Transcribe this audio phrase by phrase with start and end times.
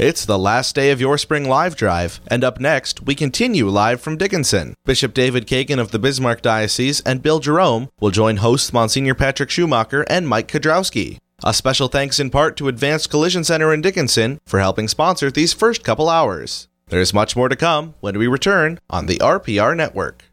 [0.00, 4.00] It's the last day of your spring live drive, and up next, we continue live
[4.00, 4.74] from Dickinson.
[4.84, 9.50] Bishop David Kagan of the Bismarck Diocese and Bill Jerome will join hosts Monsignor Patrick
[9.50, 11.18] Schumacher and Mike Kudrowski.
[11.42, 15.52] A special thanks in part to Advanced Collision Center in Dickinson for helping sponsor these
[15.52, 16.68] first couple hours.
[16.86, 20.27] There's much more to come when we return on the RPR Network.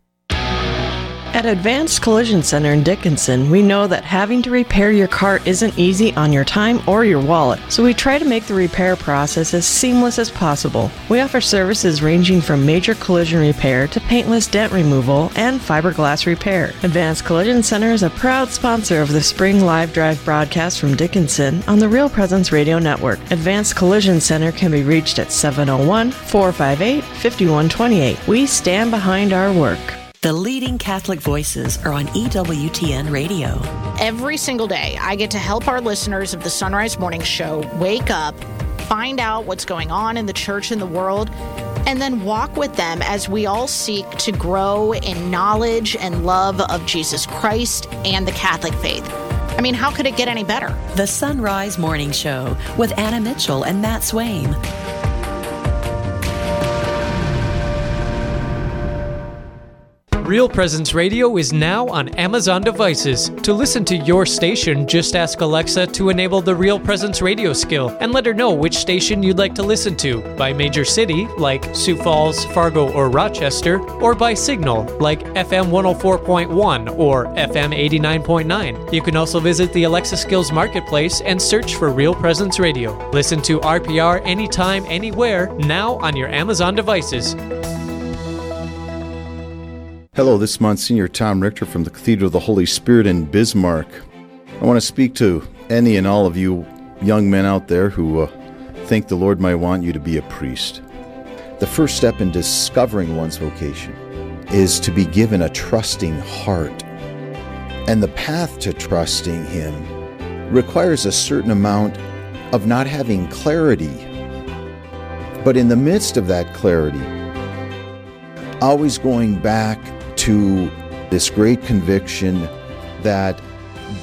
[1.36, 5.78] At Advanced Collision Center in Dickinson, we know that having to repair your car isn't
[5.78, 9.54] easy on your time or your wallet, so we try to make the repair process
[9.54, 10.90] as seamless as possible.
[11.10, 16.68] We offer services ranging from major collision repair to paintless dent removal and fiberglass repair.
[16.84, 21.62] Advanced Collision Center is a proud sponsor of the Spring Live Drive broadcast from Dickinson
[21.68, 23.20] on the Real Presence Radio Network.
[23.30, 28.26] Advanced Collision Center can be reached at 701 458 5128.
[28.26, 30.05] We stand behind our work.
[30.26, 33.62] The leading Catholic voices are on EWTN Radio.
[34.00, 38.10] Every single day, I get to help our listeners of the Sunrise Morning Show wake
[38.10, 38.34] up,
[38.90, 41.30] find out what's going on in the church and the world,
[41.86, 46.60] and then walk with them as we all seek to grow in knowledge and love
[46.60, 49.08] of Jesus Christ and the Catholic faith.
[49.08, 50.76] I mean, how could it get any better?
[50.96, 54.56] The Sunrise Morning Show with Anna Mitchell and Matt Swain.
[60.26, 63.30] Real Presence Radio is now on Amazon devices.
[63.44, 67.96] To listen to your station, just ask Alexa to enable the Real Presence Radio skill
[68.00, 71.76] and let her know which station you'd like to listen to by major city, like
[71.76, 78.92] Sioux Falls, Fargo, or Rochester, or by signal, like FM 104.1 or FM 89.9.
[78.92, 82.98] You can also visit the Alexa Skills Marketplace and search for Real Presence Radio.
[83.12, 87.36] Listen to RPR anytime, anywhere, now on your Amazon devices.
[90.16, 93.90] Hello, this is Monsignor Tom Richter from the Cathedral of the Holy Spirit in Bismarck.
[94.62, 96.66] I want to speak to any and all of you
[97.02, 98.28] young men out there who uh,
[98.86, 100.82] think the Lord might want you to be a priest.
[101.60, 103.92] The first step in discovering one's vocation
[104.54, 106.82] is to be given a trusting heart.
[107.90, 111.98] And the path to trusting Him requires a certain amount
[112.54, 113.94] of not having clarity.
[115.44, 117.04] But in the midst of that clarity,
[118.62, 119.78] always going back
[120.26, 120.72] to
[121.12, 122.42] this great conviction
[123.04, 123.40] that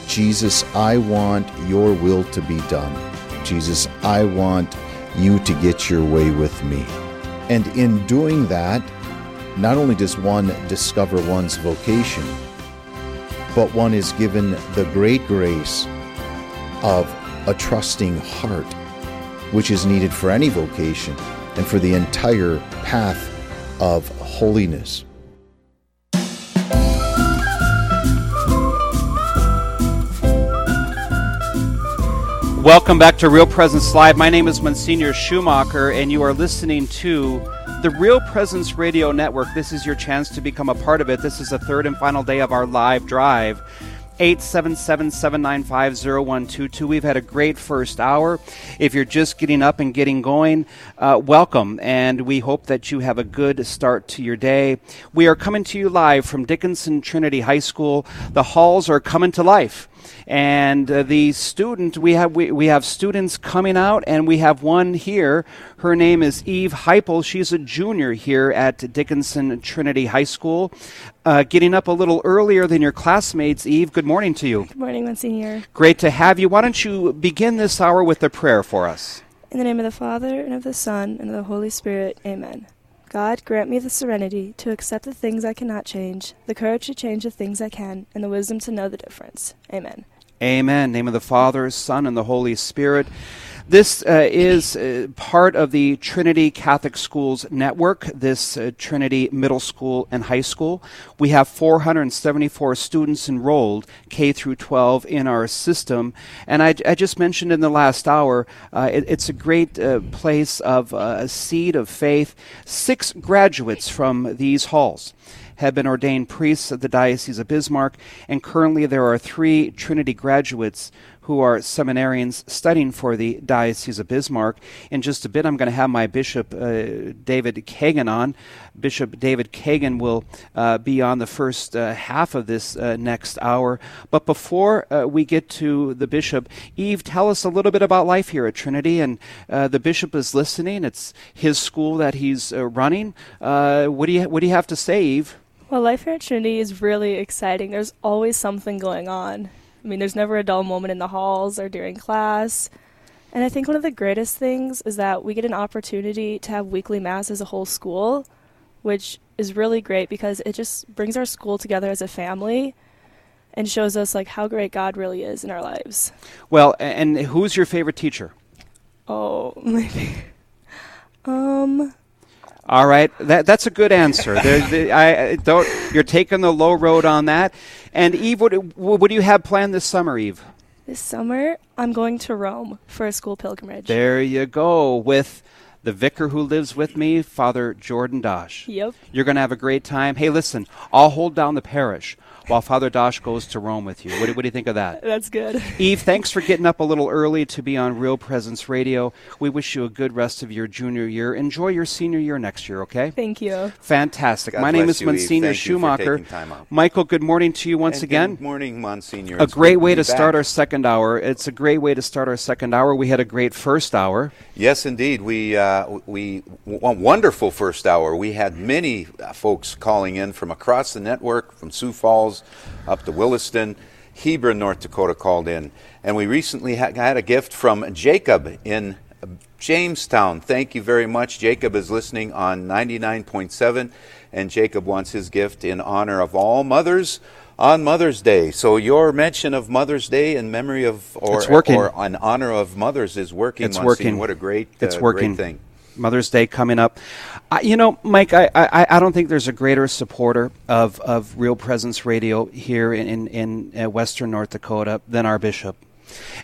[0.06, 2.94] Jesus, I want your will to be done.
[3.44, 4.77] Jesus, I want
[5.16, 6.84] you to get your way with me.
[7.49, 8.83] And in doing that,
[9.59, 12.22] not only does one discover one's vocation,
[13.56, 15.89] but one is given the great grace
[16.84, 17.12] of
[17.49, 18.72] a trusting heart,
[19.53, 21.16] which is needed for any vocation
[21.56, 23.28] and for the entire path
[23.81, 25.04] of holiness.
[32.62, 34.16] Welcome back to Real Presence Live.
[34.16, 37.40] My name is Monsignor Schumacher, and you are listening to
[37.82, 39.48] the Real Presence Radio Network.
[39.52, 41.20] This is your chance to become a part of it.
[41.20, 43.60] This is the third and final day of our live drive.
[44.20, 46.86] 877-795-0122.
[46.86, 48.38] We've had a great first hour.
[48.78, 50.66] If you're just getting up and getting going,
[50.98, 54.78] uh, welcome, and we hope that you have a good start to your day.
[55.12, 58.06] We are coming to you live from Dickinson Trinity High School.
[58.30, 59.88] The halls are coming to life
[60.27, 64.62] and uh, the student we have we, we have students coming out and we have
[64.62, 65.44] one here.
[65.78, 67.25] Her name is eve heipel.
[67.25, 70.72] She's a junior here at dickinson trinity high school.
[71.25, 74.66] Uh, getting up a little earlier than your classmates eve good morning to you.
[74.66, 75.62] Good morning monsignor.
[75.75, 76.49] Great to have you.
[76.49, 79.22] Why don't you begin this hour with a prayer for us?
[79.50, 82.19] In the name of the father and of the son and of the holy spirit
[82.25, 82.66] amen.
[83.12, 86.94] God, grant me the serenity to accept the things I cannot change, the courage to
[86.94, 89.54] change the things I can, and the wisdom to know the difference.
[89.71, 90.06] Amen.
[90.42, 90.91] Amen.
[90.91, 93.06] Name of the Father, Son, and the Holy Spirit.
[93.69, 99.60] This uh, is uh, part of the Trinity Catholic Schools network, this uh, Trinity Middle
[99.60, 100.82] School and High School.
[101.16, 106.12] We have 474 students enrolled, K through 12, in our system.
[106.48, 110.00] And I, I just mentioned in the last hour, uh, it, it's a great uh,
[110.10, 112.34] place of uh, a seed of faith.
[112.65, 115.15] Six graduates from these halls
[115.57, 117.97] have been ordained priests of the Diocese of Bismarck,
[118.28, 120.91] and currently there are three Trinity graduates
[121.22, 124.59] who are seminarians studying for the Diocese of Bismarck.
[124.91, 128.34] In just a bit, I'm going to have my Bishop uh, David Kagan on.
[128.78, 133.39] Bishop David Kagan will uh, be on the first uh, half of this uh, next
[133.41, 133.78] hour.
[134.10, 138.07] But before uh, we get to the Bishop, Eve, tell us a little bit about
[138.07, 139.01] life here at Trinity.
[139.01, 139.19] And
[139.49, 140.84] uh, the Bishop is listening.
[140.84, 143.15] It's his school that he's running.
[143.39, 145.37] what do you What do you have to say, Eve?
[145.72, 147.71] Well, life here at Trinity is really exciting.
[147.71, 149.48] There's always something going on.
[149.83, 152.69] I mean, there's never a dull moment in the halls or during class.
[153.33, 156.51] And I think one of the greatest things is that we get an opportunity to
[156.51, 158.27] have weekly mass as a whole school,
[158.83, 162.75] which is really great because it just brings our school together as a family
[163.54, 166.13] and shows us like how great God really is in our lives.
[166.51, 168.34] Well, and who's your favorite teacher?
[169.09, 170.16] Oh, maybe.
[171.25, 171.95] Um,
[172.68, 174.34] All right, that that's a good answer.
[174.41, 175.66] There, the, I don't.
[175.92, 177.53] You're taking the low road on that.
[177.92, 180.42] And Eve, what, what do you have planned this summer, Eve?
[180.86, 183.86] this summer I'm going to Rome for a school pilgrimage.
[183.86, 185.42] There you go with
[185.82, 188.68] the vicar who lives with me, Father Jordan Dosh.
[188.68, 188.94] Yep.
[189.10, 190.16] You're going to have a great time.
[190.16, 192.16] Hey, listen, I'll hold down the parish
[192.48, 194.12] while Father Dosh goes to Rome with you.
[194.18, 195.02] What do, what do you think of that?
[195.02, 195.62] That's good.
[195.78, 199.12] Eve, thanks for getting up a little early to be on Real Presence Radio.
[199.38, 201.34] We wish you a good rest of your junior year.
[201.34, 203.10] Enjoy your senior year next year, okay?
[203.10, 203.72] Thank you.
[203.80, 204.52] Fantastic.
[204.54, 205.14] God My name is you, Eve.
[205.14, 206.18] Monsignor Thank you for Schumacher.
[206.18, 206.66] time out.
[206.70, 208.30] Michael, good morning to you once And again.
[208.34, 209.38] Good morning, Monsignor.
[209.38, 211.18] A It's great way be to start our second hour.
[211.18, 212.94] It's a great way to start our second hour.
[212.94, 214.32] We had a great first hour.
[214.54, 215.22] Yes, indeed.
[215.22, 215.72] We uh,
[216.07, 218.16] we w- wonderful first hour.
[218.16, 222.42] We had many uh, folks calling in from across the network, from Sioux Falls
[222.86, 223.77] up to Williston.
[224.15, 225.72] Hebron, North Dakota called in,
[226.04, 228.97] and we recently ha- had a gift from Jacob in
[229.59, 230.41] Jamestown.
[230.41, 231.39] Thank you very much.
[231.39, 233.91] Jacob is listening on 99.7,
[234.33, 237.21] and Jacob wants his gift in honor of all mothers
[237.62, 238.50] on Mother's Day.
[238.50, 243.16] So your mention of Mother's Day in memory of or or in honor of mothers
[243.16, 243.64] is working.
[243.64, 243.86] It's Monsignor.
[243.86, 244.18] working.
[244.18, 245.36] What a great, It's uh, working.
[245.36, 245.60] great thing.
[245.94, 246.98] Mother's Day coming up.
[247.50, 251.38] I, you know, Mike, I, I, I don't think there's a greater supporter of, of
[251.38, 255.76] Real Presence Radio here in, in, in uh, Western North Dakota than our bishop.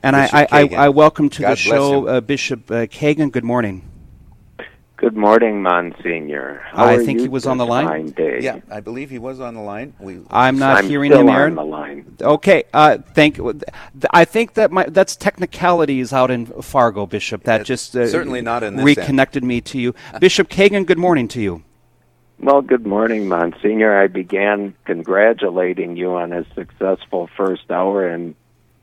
[0.03, 0.85] And I, Bishop I.
[0.85, 3.33] I welcome to God the show uh, Bishop uh, Kagan.
[3.33, 3.83] Good morning.
[4.99, 6.61] Good morning, Monsignor.
[6.73, 8.11] How I are think you he was on the line.
[8.11, 8.41] Day?
[8.41, 9.95] Yeah, I believe he was on the line.
[10.01, 11.55] We, I'm not I'm hearing still him, on Aaron.
[11.55, 12.17] the line.
[12.21, 13.39] Okay, uh, thank
[14.11, 17.45] I think that my, that's technicalities out in Fargo, Bishop.
[17.45, 20.85] That Yeah, just uh, certainly not in this reconnected me to you, Bishop Kagan.
[20.85, 21.63] Good morning to you.
[22.41, 23.97] Well, good morning, Monsignor.
[23.97, 28.35] I began congratulating you on a successful first hour, and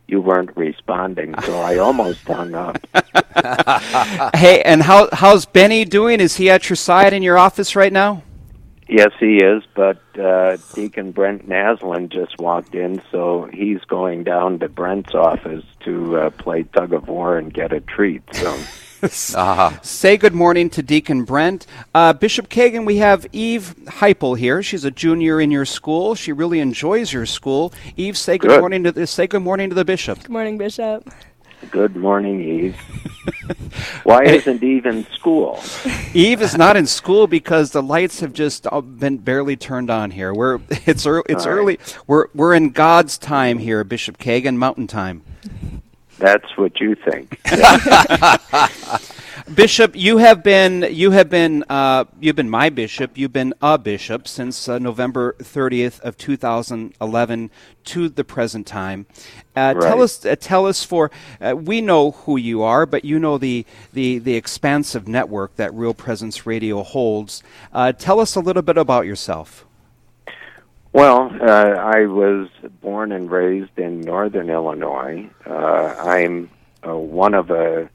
[0.07, 2.77] you weren't responding, so I almost hung up.
[4.35, 6.19] hey, and how how's Benny doing?
[6.19, 8.23] Is he at your side in your office right now?
[8.87, 14.59] Yes, he is, but uh, Deacon Brent Naslund just walked in, so he's going down
[14.59, 18.21] to Brent's office to uh, play tug of war and get a treat.
[18.33, 18.55] So.
[19.36, 21.68] Ah, Say good morning to Deacon Brent.
[21.94, 24.63] Uh, Bishop Kagan, we have Eve Heipel here.
[24.63, 26.15] She's a junior in your school.
[26.15, 27.74] She really enjoys your school.
[27.97, 28.59] Eve, say good, Good.
[28.62, 30.19] morning to the, say good morning to the bishop.
[30.21, 31.07] Good morning, Bishop.
[31.71, 32.75] Good morning, Eve.
[34.03, 35.59] Why isn't Eve in school?
[36.13, 40.12] Eve is not in school because the lights have just uh, been barely turned on
[40.12, 40.33] here.
[40.33, 41.57] We're it's early, it's All right.
[41.57, 41.80] early.
[42.07, 45.24] We're we're in God's time here, Bishop Kagan, Mountain Time.
[46.17, 47.39] That's what you think.
[49.53, 53.15] Bishop, you have been you have been uh, you've been my bishop.
[53.15, 57.51] You've been a bishop since uh, November 30th of 2011
[57.83, 59.06] to the present time.
[59.56, 63.19] Uh, Tell us uh, tell us for uh, we know who you are, but you
[63.19, 67.44] know the the the expansive network that Real Presence Radio holds.
[67.71, 69.65] Uh, tell us a little bit about yourself.
[70.95, 72.47] Well, uh, I was
[72.81, 75.30] born and raised in northern Illinois.
[75.45, 76.50] Uh, I'm
[76.88, 77.89] uh, one of a,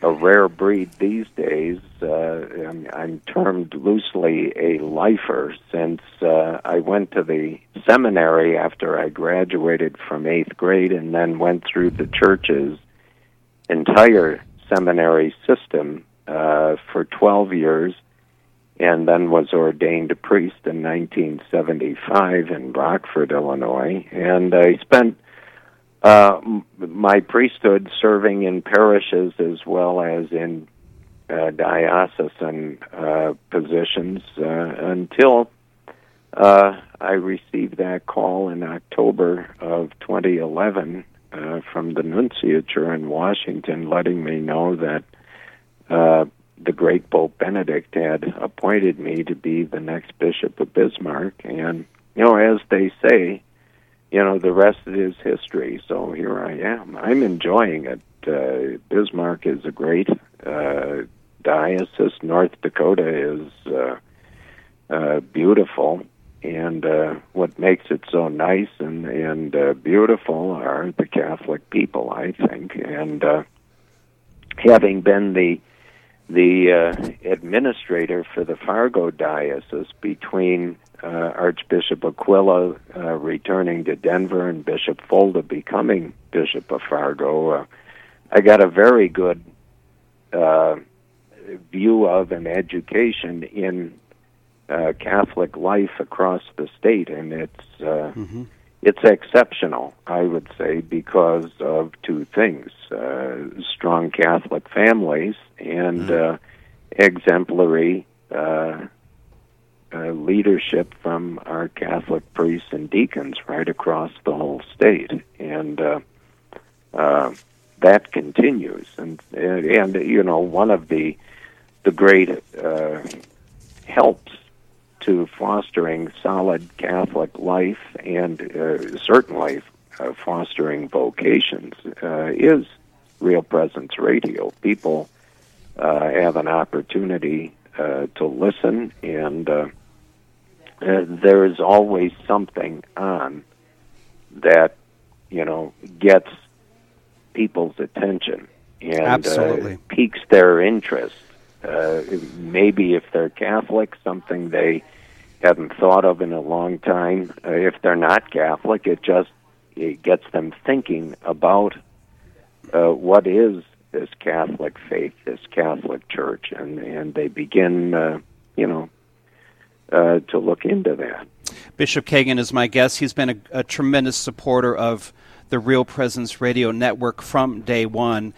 [0.00, 1.80] a rare breed these days.
[2.00, 8.98] Uh, I'm, I'm termed loosely a lifer since uh, I went to the seminary after
[8.98, 12.78] I graduated from eighth grade and then went through the church's
[13.68, 14.42] entire
[14.74, 17.94] seminary system uh, for 12 years
[18.78, 24.06] and then was ordained a priest in 1975 in Rockford, Illinois.
[24.12, 25.18] And I spent
[26.02, 26.40] uh,
[26.78, 30.68] my priesthood serving in parishes as well as in
[31.28, 35.50] uh, diocesan uh, positions uh, until
[36.36, 43.88] uh, I received that call in October of 2011 uh, from the nunciature in Washington,
[43.88, 45.02] letting me know that
[46.58, 51.34] the great Pope Benedict had appointed me to be the next Bishop of Bismarck.
[51.44, 51.84] And,
[52.14, 53.42] you know, as they say,
[54.10, 55.82] you know, the rest is history.
[55.88, 56.96] So here I am.
[56.96, 58.00] I'm enjoying it.
[58.26, 60.08] Uh, Bismarck is a great
[60.44, 61.02] uh,
[61.42, 62.12] diocese.
[62.22, 63.96] North Dakota is uh,
[64.90, 66.02] uh, beautiful.
[66.42, 72.10] And uh, what makes it so nice and, and uh, beautiful are the Catholic people,
[72.10, 72.76] I think.
[72.76, 73.42] And uh,
[74.58, 75.60] having been the
[76.28, 84.48] the uh, administrator for the Fargo diocese between uh, Archbishop Aquila uh, returning to Denver
[84.48, 87.50] and Bishop Folda becoming Bishop of Fargo.
[87.50, 87.64] Uh,
[88.32, 89.44] I got a very good
[90.32, 90.76] uh,
[91.70, 93.98] view of an education in
[94.68, 98.44] uh, Catholic life across the state, and it's uh, Mm-hmm.
[98.86, 103.34] It's exceptional, I would say, because of two things: uh,
[103.74, 106.38] strong Catholic families and uh,
[106.92, 108.86] exemplary uh,
[109.92, 115.98] uh, leadership from our Catholic priests and deacons right across the whole state, and uh,
[116.94, 117.34] uh,
[117.80, 118.86] that continues.
[118.98, 121.18] And, and and you know, one of the
[121.82, 123.02] the great uh,
[123.84, 124.30] helps
[125.06, 129.62] to fostering solid Catholic life and uh, certainly
[130.00, 132.66] uh, fostering vocations uh, is
[133.20, 134.50] Real Presence Radio.
[134.60, 135.08] People
[135.78, 139.68] uh, have an opportunity uh, to listen, and uh,
[140.82, 143.44] uh, there is always something on
[144.36, 144.76] that
[145.30, 146.28] you know gets
[147.32, 148.48] people's attention
[148.82, 149.26] and.
[149.26, 151.14] Uh, piques their interest.
[151.64, 152.02] Uh,
[152.36, 154.84] maybe if they're Catholic, something they
[155.42, 157.32] haven't thought of in a long time.
[157.44, 159.30] Uh, if they're not Catholic, it just
[159.74, 161.74] it gets them thinking about
[162.72, 163.62] uh, what is
[163.92, 168.18] this Catholic faith, this Catholic Church, and and they begin, uh,
[168.56, 168.88] you know,
[169.92, 171.26] uh, to look into that.
[171.76, 172.98] Bishop Kagan is my guest.
[172.98, 175.12] He's been a, a tremendous supporter of
[175.48, 178.34] the Real Presence Radio Network from day one.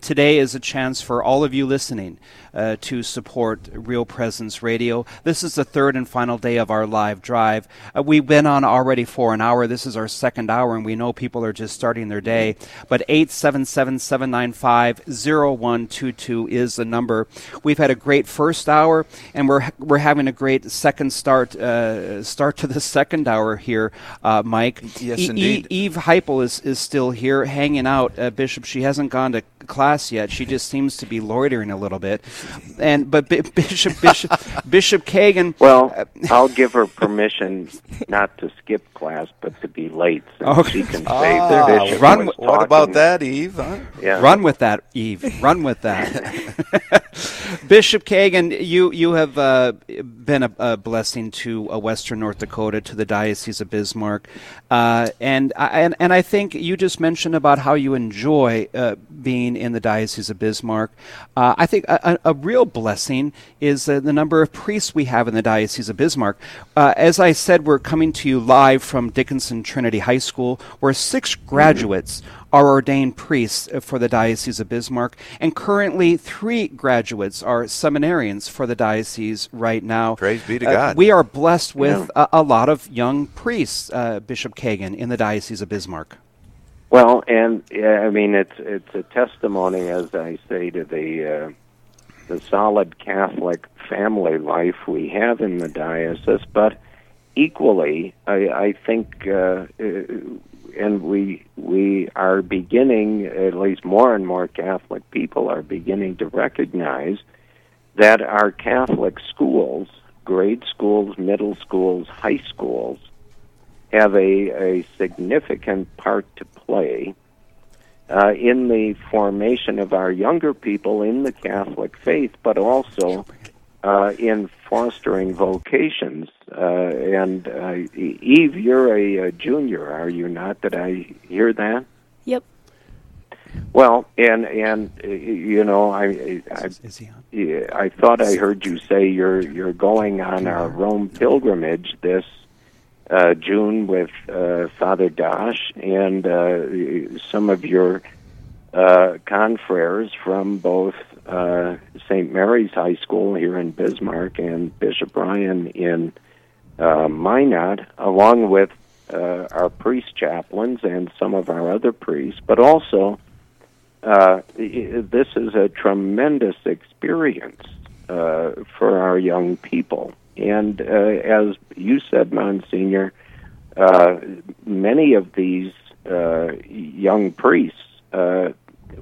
[0.00, 2.18] Today is a chance for all of you listening
[2.54, 5.04] uh, to support Real Presence Radio.
[5.24, 7.66] This is the third and final day of our live drive.
[7.96, 9.66] Uh, we've been on already for an hour.
[9.66, 12.54] This is our second hour, and we know people are just starting their day.
[12.88, 17.26] But 877 795 0122 is the number.
[17.64, 22.22] We've had a great first hour, and we're, we're having a great second start uh,
[22.22, 23.90] start to the second hour here,
[24.22, 24.82] uh, Mike.
[25.00, 25.66] Yes, E- E- indeed.
[25.70, 28.18] Eve Heipel is, is still here hanging out.
[28.18, 30.30] Uh, Bishop, she hasn't gone to class yet.
[30.32, 32.24] She just seems to be loitering a little bit.
[32.78, 34.32] And but B- Bishop Bishop
[34.68, 35.54] Bishop Kagan.
[35.60, 35.94] Well,
[36.30, 37.68] I'll give her permission
[38.08, 40.70] not to skip class, but to be late, so Okay.
[40.72, 42.02] she can save Ah, the bishop.
[42.02, 43.54] run was with- What about that, Eve?
[43.56, 43.78] Huh?
[44.02, 44.20] Yeah.
[44.20, 45.22] Run with that, Eve.
[45.42, 46.10] Run with that.
[47.68, 49.72] Bishop Kagan, you you have uh,
[50.24, 54.28] been a, a blessing to uh, Western North Dakota, to the Diocese of Bismarck,
[54.70, 58.96] uh, and I, and and I think you just mentioned about how you enjoy uh,
[59.22, 60.90] being in the Diocese of Bismarck.
[61.36, 65.28] Uh, I think a, a, real blessing is uh, the number of priests we have
[65.28, 66.38] in the Diocese of Bismarck.
[66.76, 70.92] Uh, as I said, we're coming to you live from Dickinson Trinity High School, where
[70.92, 77.42] six graduates are ordained priests uh, for the Diocese of Bismarck, and currently three graduates
[77.42, 80.16] are seminarians for the diocese right now.
[80.16, 80.96] Praise be to Uh, God.
[80.96, 85.16] we are blessed with a, a lot of young priests, uh, Bishop Kagan, in the
[85.16, 86.18] Diocese of Bismarck.
[86.90, 91.50] Well, and yeah, I mean it's it's a testimony, as I say, to the uh,
[92.26, 96.44] the solid Catholic family life we have in the diocese.
[96.52, 96.80] But
[97.36, 100.02] equally, I, I think, uh, uh,
[100.78, 106.26] and we we are beginning, at least more and more Catholic people are beginning to
[106.26, 107.18] recognize
[107.96, 109.88] that our Catholic schools,
[110.24, 112.98] grade schools, middle schools, high schools,
[113.92, 117.14] have a, a significant part to play
[118.08, 123.24] uh, in the formation of our younger people in the Catholic faith, but also
[123.84, 126.28] uh, in fostering vocations.
[126.50, 130.60] Uh, and uh, Eve, you're a, a junior, are you not?
[130.60, 131.84] Did I hear that?
[132.24, 132.44] Yep.
[133.72, 137.72] Well, and and you know, I I, Is he on?
[137.72, 142.24] I thought I heard you say you're you're going on our Rome pilgrimage this
[143.10, 148.02] uh, June with uh, Father Dosh and uh, some of your
[148.72, 150.94] uh, confreres from both
[151.26, 151.76] uh,
[152.08, 152.32] St.
[152.32, 156.12] Mary's High School here in Bismarck and Bishop Ryan in
[156.78, 158.70] uh, Minot, along with
[159.12, 163.18] our priest chaplains and some of our other priests, but also
[164.02, 167.62] this is a tremendous experience
[168.06, 170.14] for our young people.
[170.40, 173.12] And uh, as you said, Monsignor,
[173.76, 174.16] uh,
[174.64, 175.72] many of these
[176.10, 177.78] uh, young priests
[178.12, 178.50] uh,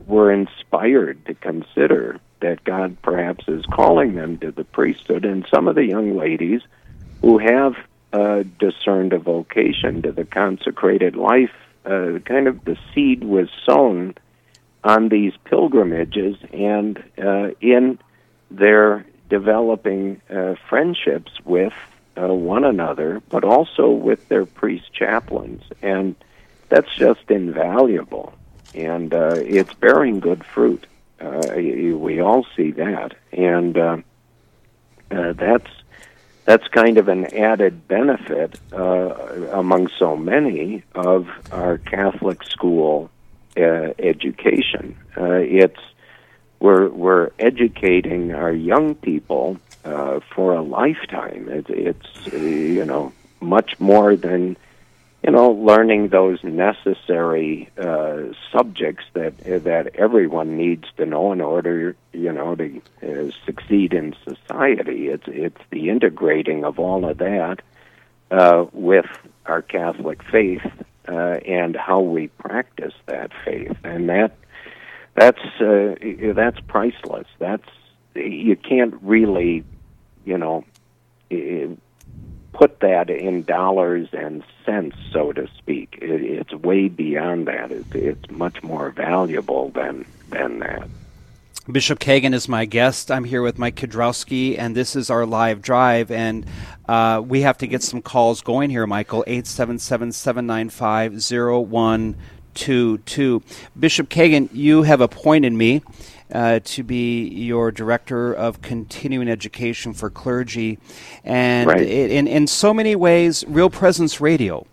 [0.06, 5.24] were inspired to consider that God perhaps is calling them to the priesthood.
[5.24, 6.62] And some of the young ladies
[7.20, 7.74] who have
[8.12, 11.54] uh, discerned a vocation to the consecrated life,
[11.84, 14.14] uh, kind of the seed was sown
[14.84, 17.02] on these pilgrimages and
[17.60, 17.98] in
[18.50, 21.72] their developing uh, friendships with
[22.16, 25.62] uh, one another, but also with their priest chaplains.
[25.82, 26.14] And
[26.68, 28.32] that's just invaluable.
[28.74, 30.86] And uh, it's bearing good fruit.
[31.20, 33.96] Uh, we all see that, and uh,
[35.10, 35.70] uh, that's
[36.44, 38.76] that's kind of an added benefit uh,
[39.52, 43.10] among so many of our Catholic school
[43.56, 44.96] uh, education.
[45.16, 45.80] Uh, it's
[46.60, 51.48] we're we're educating our young people uh, for a lifetime.
[51.48, 54.56] It, it's uh, you know much more than
[55.22, 61.96] you know learning those necessary uh, subjects that that everyone needs to know in order
[62.12, 65.08] you know to uh, succeed in society.
[65.08, 67.60] It's it's the integrating of all of that
[68.30, 69.06] uh, with
[69.46, 70.66] our Catholic faith
[71.06, 71.12] uh,
[71.46, 74.36] and how we practice that faith, and that
[75.18, 75.96] that's uh,
[76.34, 77.26] that's priceless.
[77.38, 77.68] That's
[78.14, 79.64] you can't really,
[80.24, 80.64] you know,
[82.52, 85.98] put that in dollars and cents, so to speak.
[86.00, 87.72] It, it's way beyond that.
[87.72, 90.88] It's, it's much more valuable than than that.
[91.70, 93.10] Bishop Kagan is my guest.
[93.10, 96.10] I'm here with Mike Kudrowski, and this is our live drive.
[96.10, 96.46] And
[96.88, 99.22] uh, we have to get some calls going here, Michael.
[99.26, 101.22] 877 795
[102.68, 103.42] 0122.
[103.78, 105.82] Bishop Kagan, you have appointed me
[106.32, 110.78] uh, to be your director of continuing education for clergy.
[111.24, 111.80] And Right.
[111.82, 114.66] it, in, in so many ways, Real Presence Radio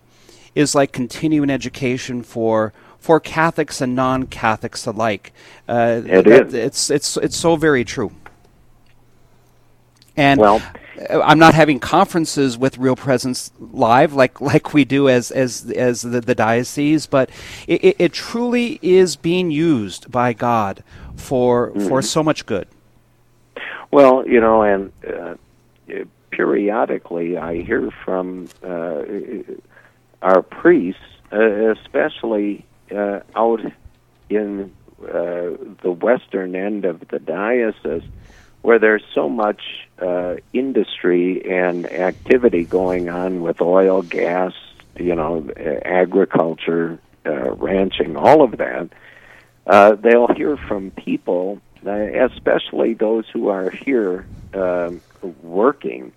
[0.56, 5.32] is like continuing education for for Catholics and non-Catholics alike.
[5.70, 6.54] Uh, It that- is.
[6.56, 8.12] It's it's it's so very true.
[10.18, 10.62] And Well-
[11.10, 16.02] I'm not having conferences with Real Presence live like like we do as as as
[16.02, 17.30] the, the diocese, but
[17.68, 20.84] it, it, it truly is being used by God
[21.16, 22.68] for for so much good.
[23.92, 25.36] Well, you know, and uh,
[26.32, 29.04] periodically I hear from uh,
[30.22, 33.62] our priests, uh, especially uh, out
[34.30, 38.04] in uh, the western end of the diocese,
[38.66, 39.62] where there's so much
[40.02, 44.54] uh, industry and activity going on with oil, gas,
[44.98, 46.98] you know, uh, agriculture,
[47.28, 48.90] uh, ranching, all of that.
[49.68, 55.00] Uh, they'll hear from people, uh, especially those who are here um
[55.44, 56.12] working,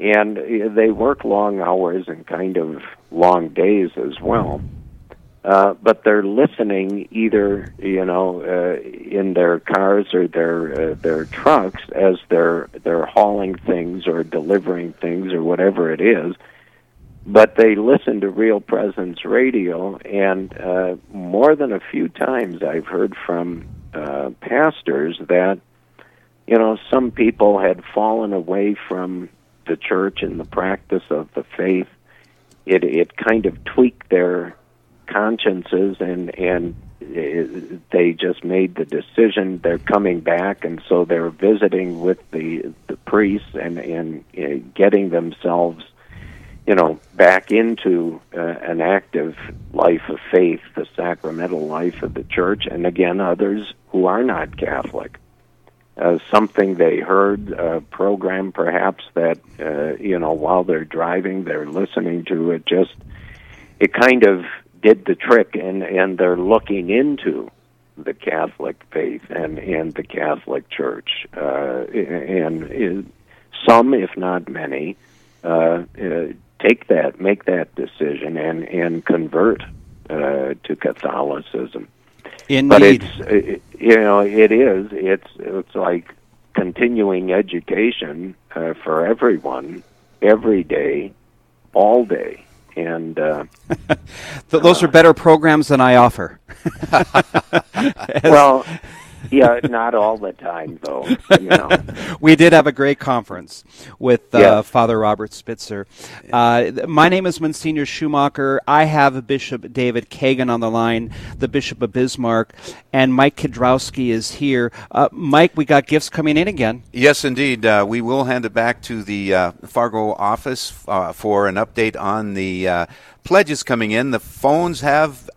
[0.00, 4.60] and uh, they work long hours and kind of long days as well.
[5.44, 11.24] Uh, but they're listening either, you know, uh, in their cars or their uh, their
[11.24, 16.36] trucks as they're they're hauling things or delivering things or whatever it is.
[17.26, 22.86] But they listen to Real Presence Radio, and uh, more than a few times I've
[22.86, 25.60] heard from uh, pastors that,
[26.46, 29.28] you know, some people had fallen away from
[29.66, 31.88] the church and the practice of the faith.
[32.64, 34.56] It it kind of tweaked their
[35.06, 39.60] consciences and and uh, they just made the decision.
[39.62, 45.10] They're coming back and so they're visiting with the the priests and and uh, getting
[45.10, 45.84] themselves
[46.66, 49.36] you know back into uh, an active
[49.72, 54.56] life of faith the sacramental life of the church and again others who are not
[54.56, 55.18] catholic.
[55.94, 61.66] Uh, something they heard a program perhaps that uh, you know while they're driving they're
[61.66, 62.94] listening to it just
[63.78, 64.44] it kind of
[64.82, 67.50] did the trick and and they're looking into
[67.96, 73.08] the Catholic faith and and the Catholic Church uh, and uh,
[73.66, 74.96] some if not many
[75.44, 76.26] uh, uh,
[76.60, 79.62] take that make that decision and and convert
[80.10, 81.88] uh, to Catholicism
[82.68, 83.08] but Indeed.
[83.20, 86.12] it's you know it is it's it's like
[86.54, 89.82] continuing education uh, for everyone
[90.20, 91.12] every day
[91.72, 92.44] all day
[92.76, 93.44] and uh,
[94.50, 96.40] Th- those are better programs than I offer.
[98.24, 98.64] well
[99.30, 101.06] yeah not all the time though
[101.40, 101.68] you know
[102.20, 103.64] we did have a great conference
[103.98, 104.68] with uh, Yes.
[104.68, 105.86] Father Robert Spitzer.
[106.32, 108.60] Uh, my name is Monsignor Schumacher.
[108.66, 112.54] I have Bishop David Kagan on the line, the Bishop of Bismarck,
[112.92, 114.72] and Mike Kidrowski is here.
[114.90, 116.82] Uh, Mike, we got gifts coming in again.
[116.92, 117.64] Yes, indeed.
[117.64, 122.00] Uh, we will hand it back to the uh, Fargo office uh, for an update
[122.00, 122.86] on the uh,
[123.24, 124.10] pledges coming in.
[124.10, 125.28] The phones have.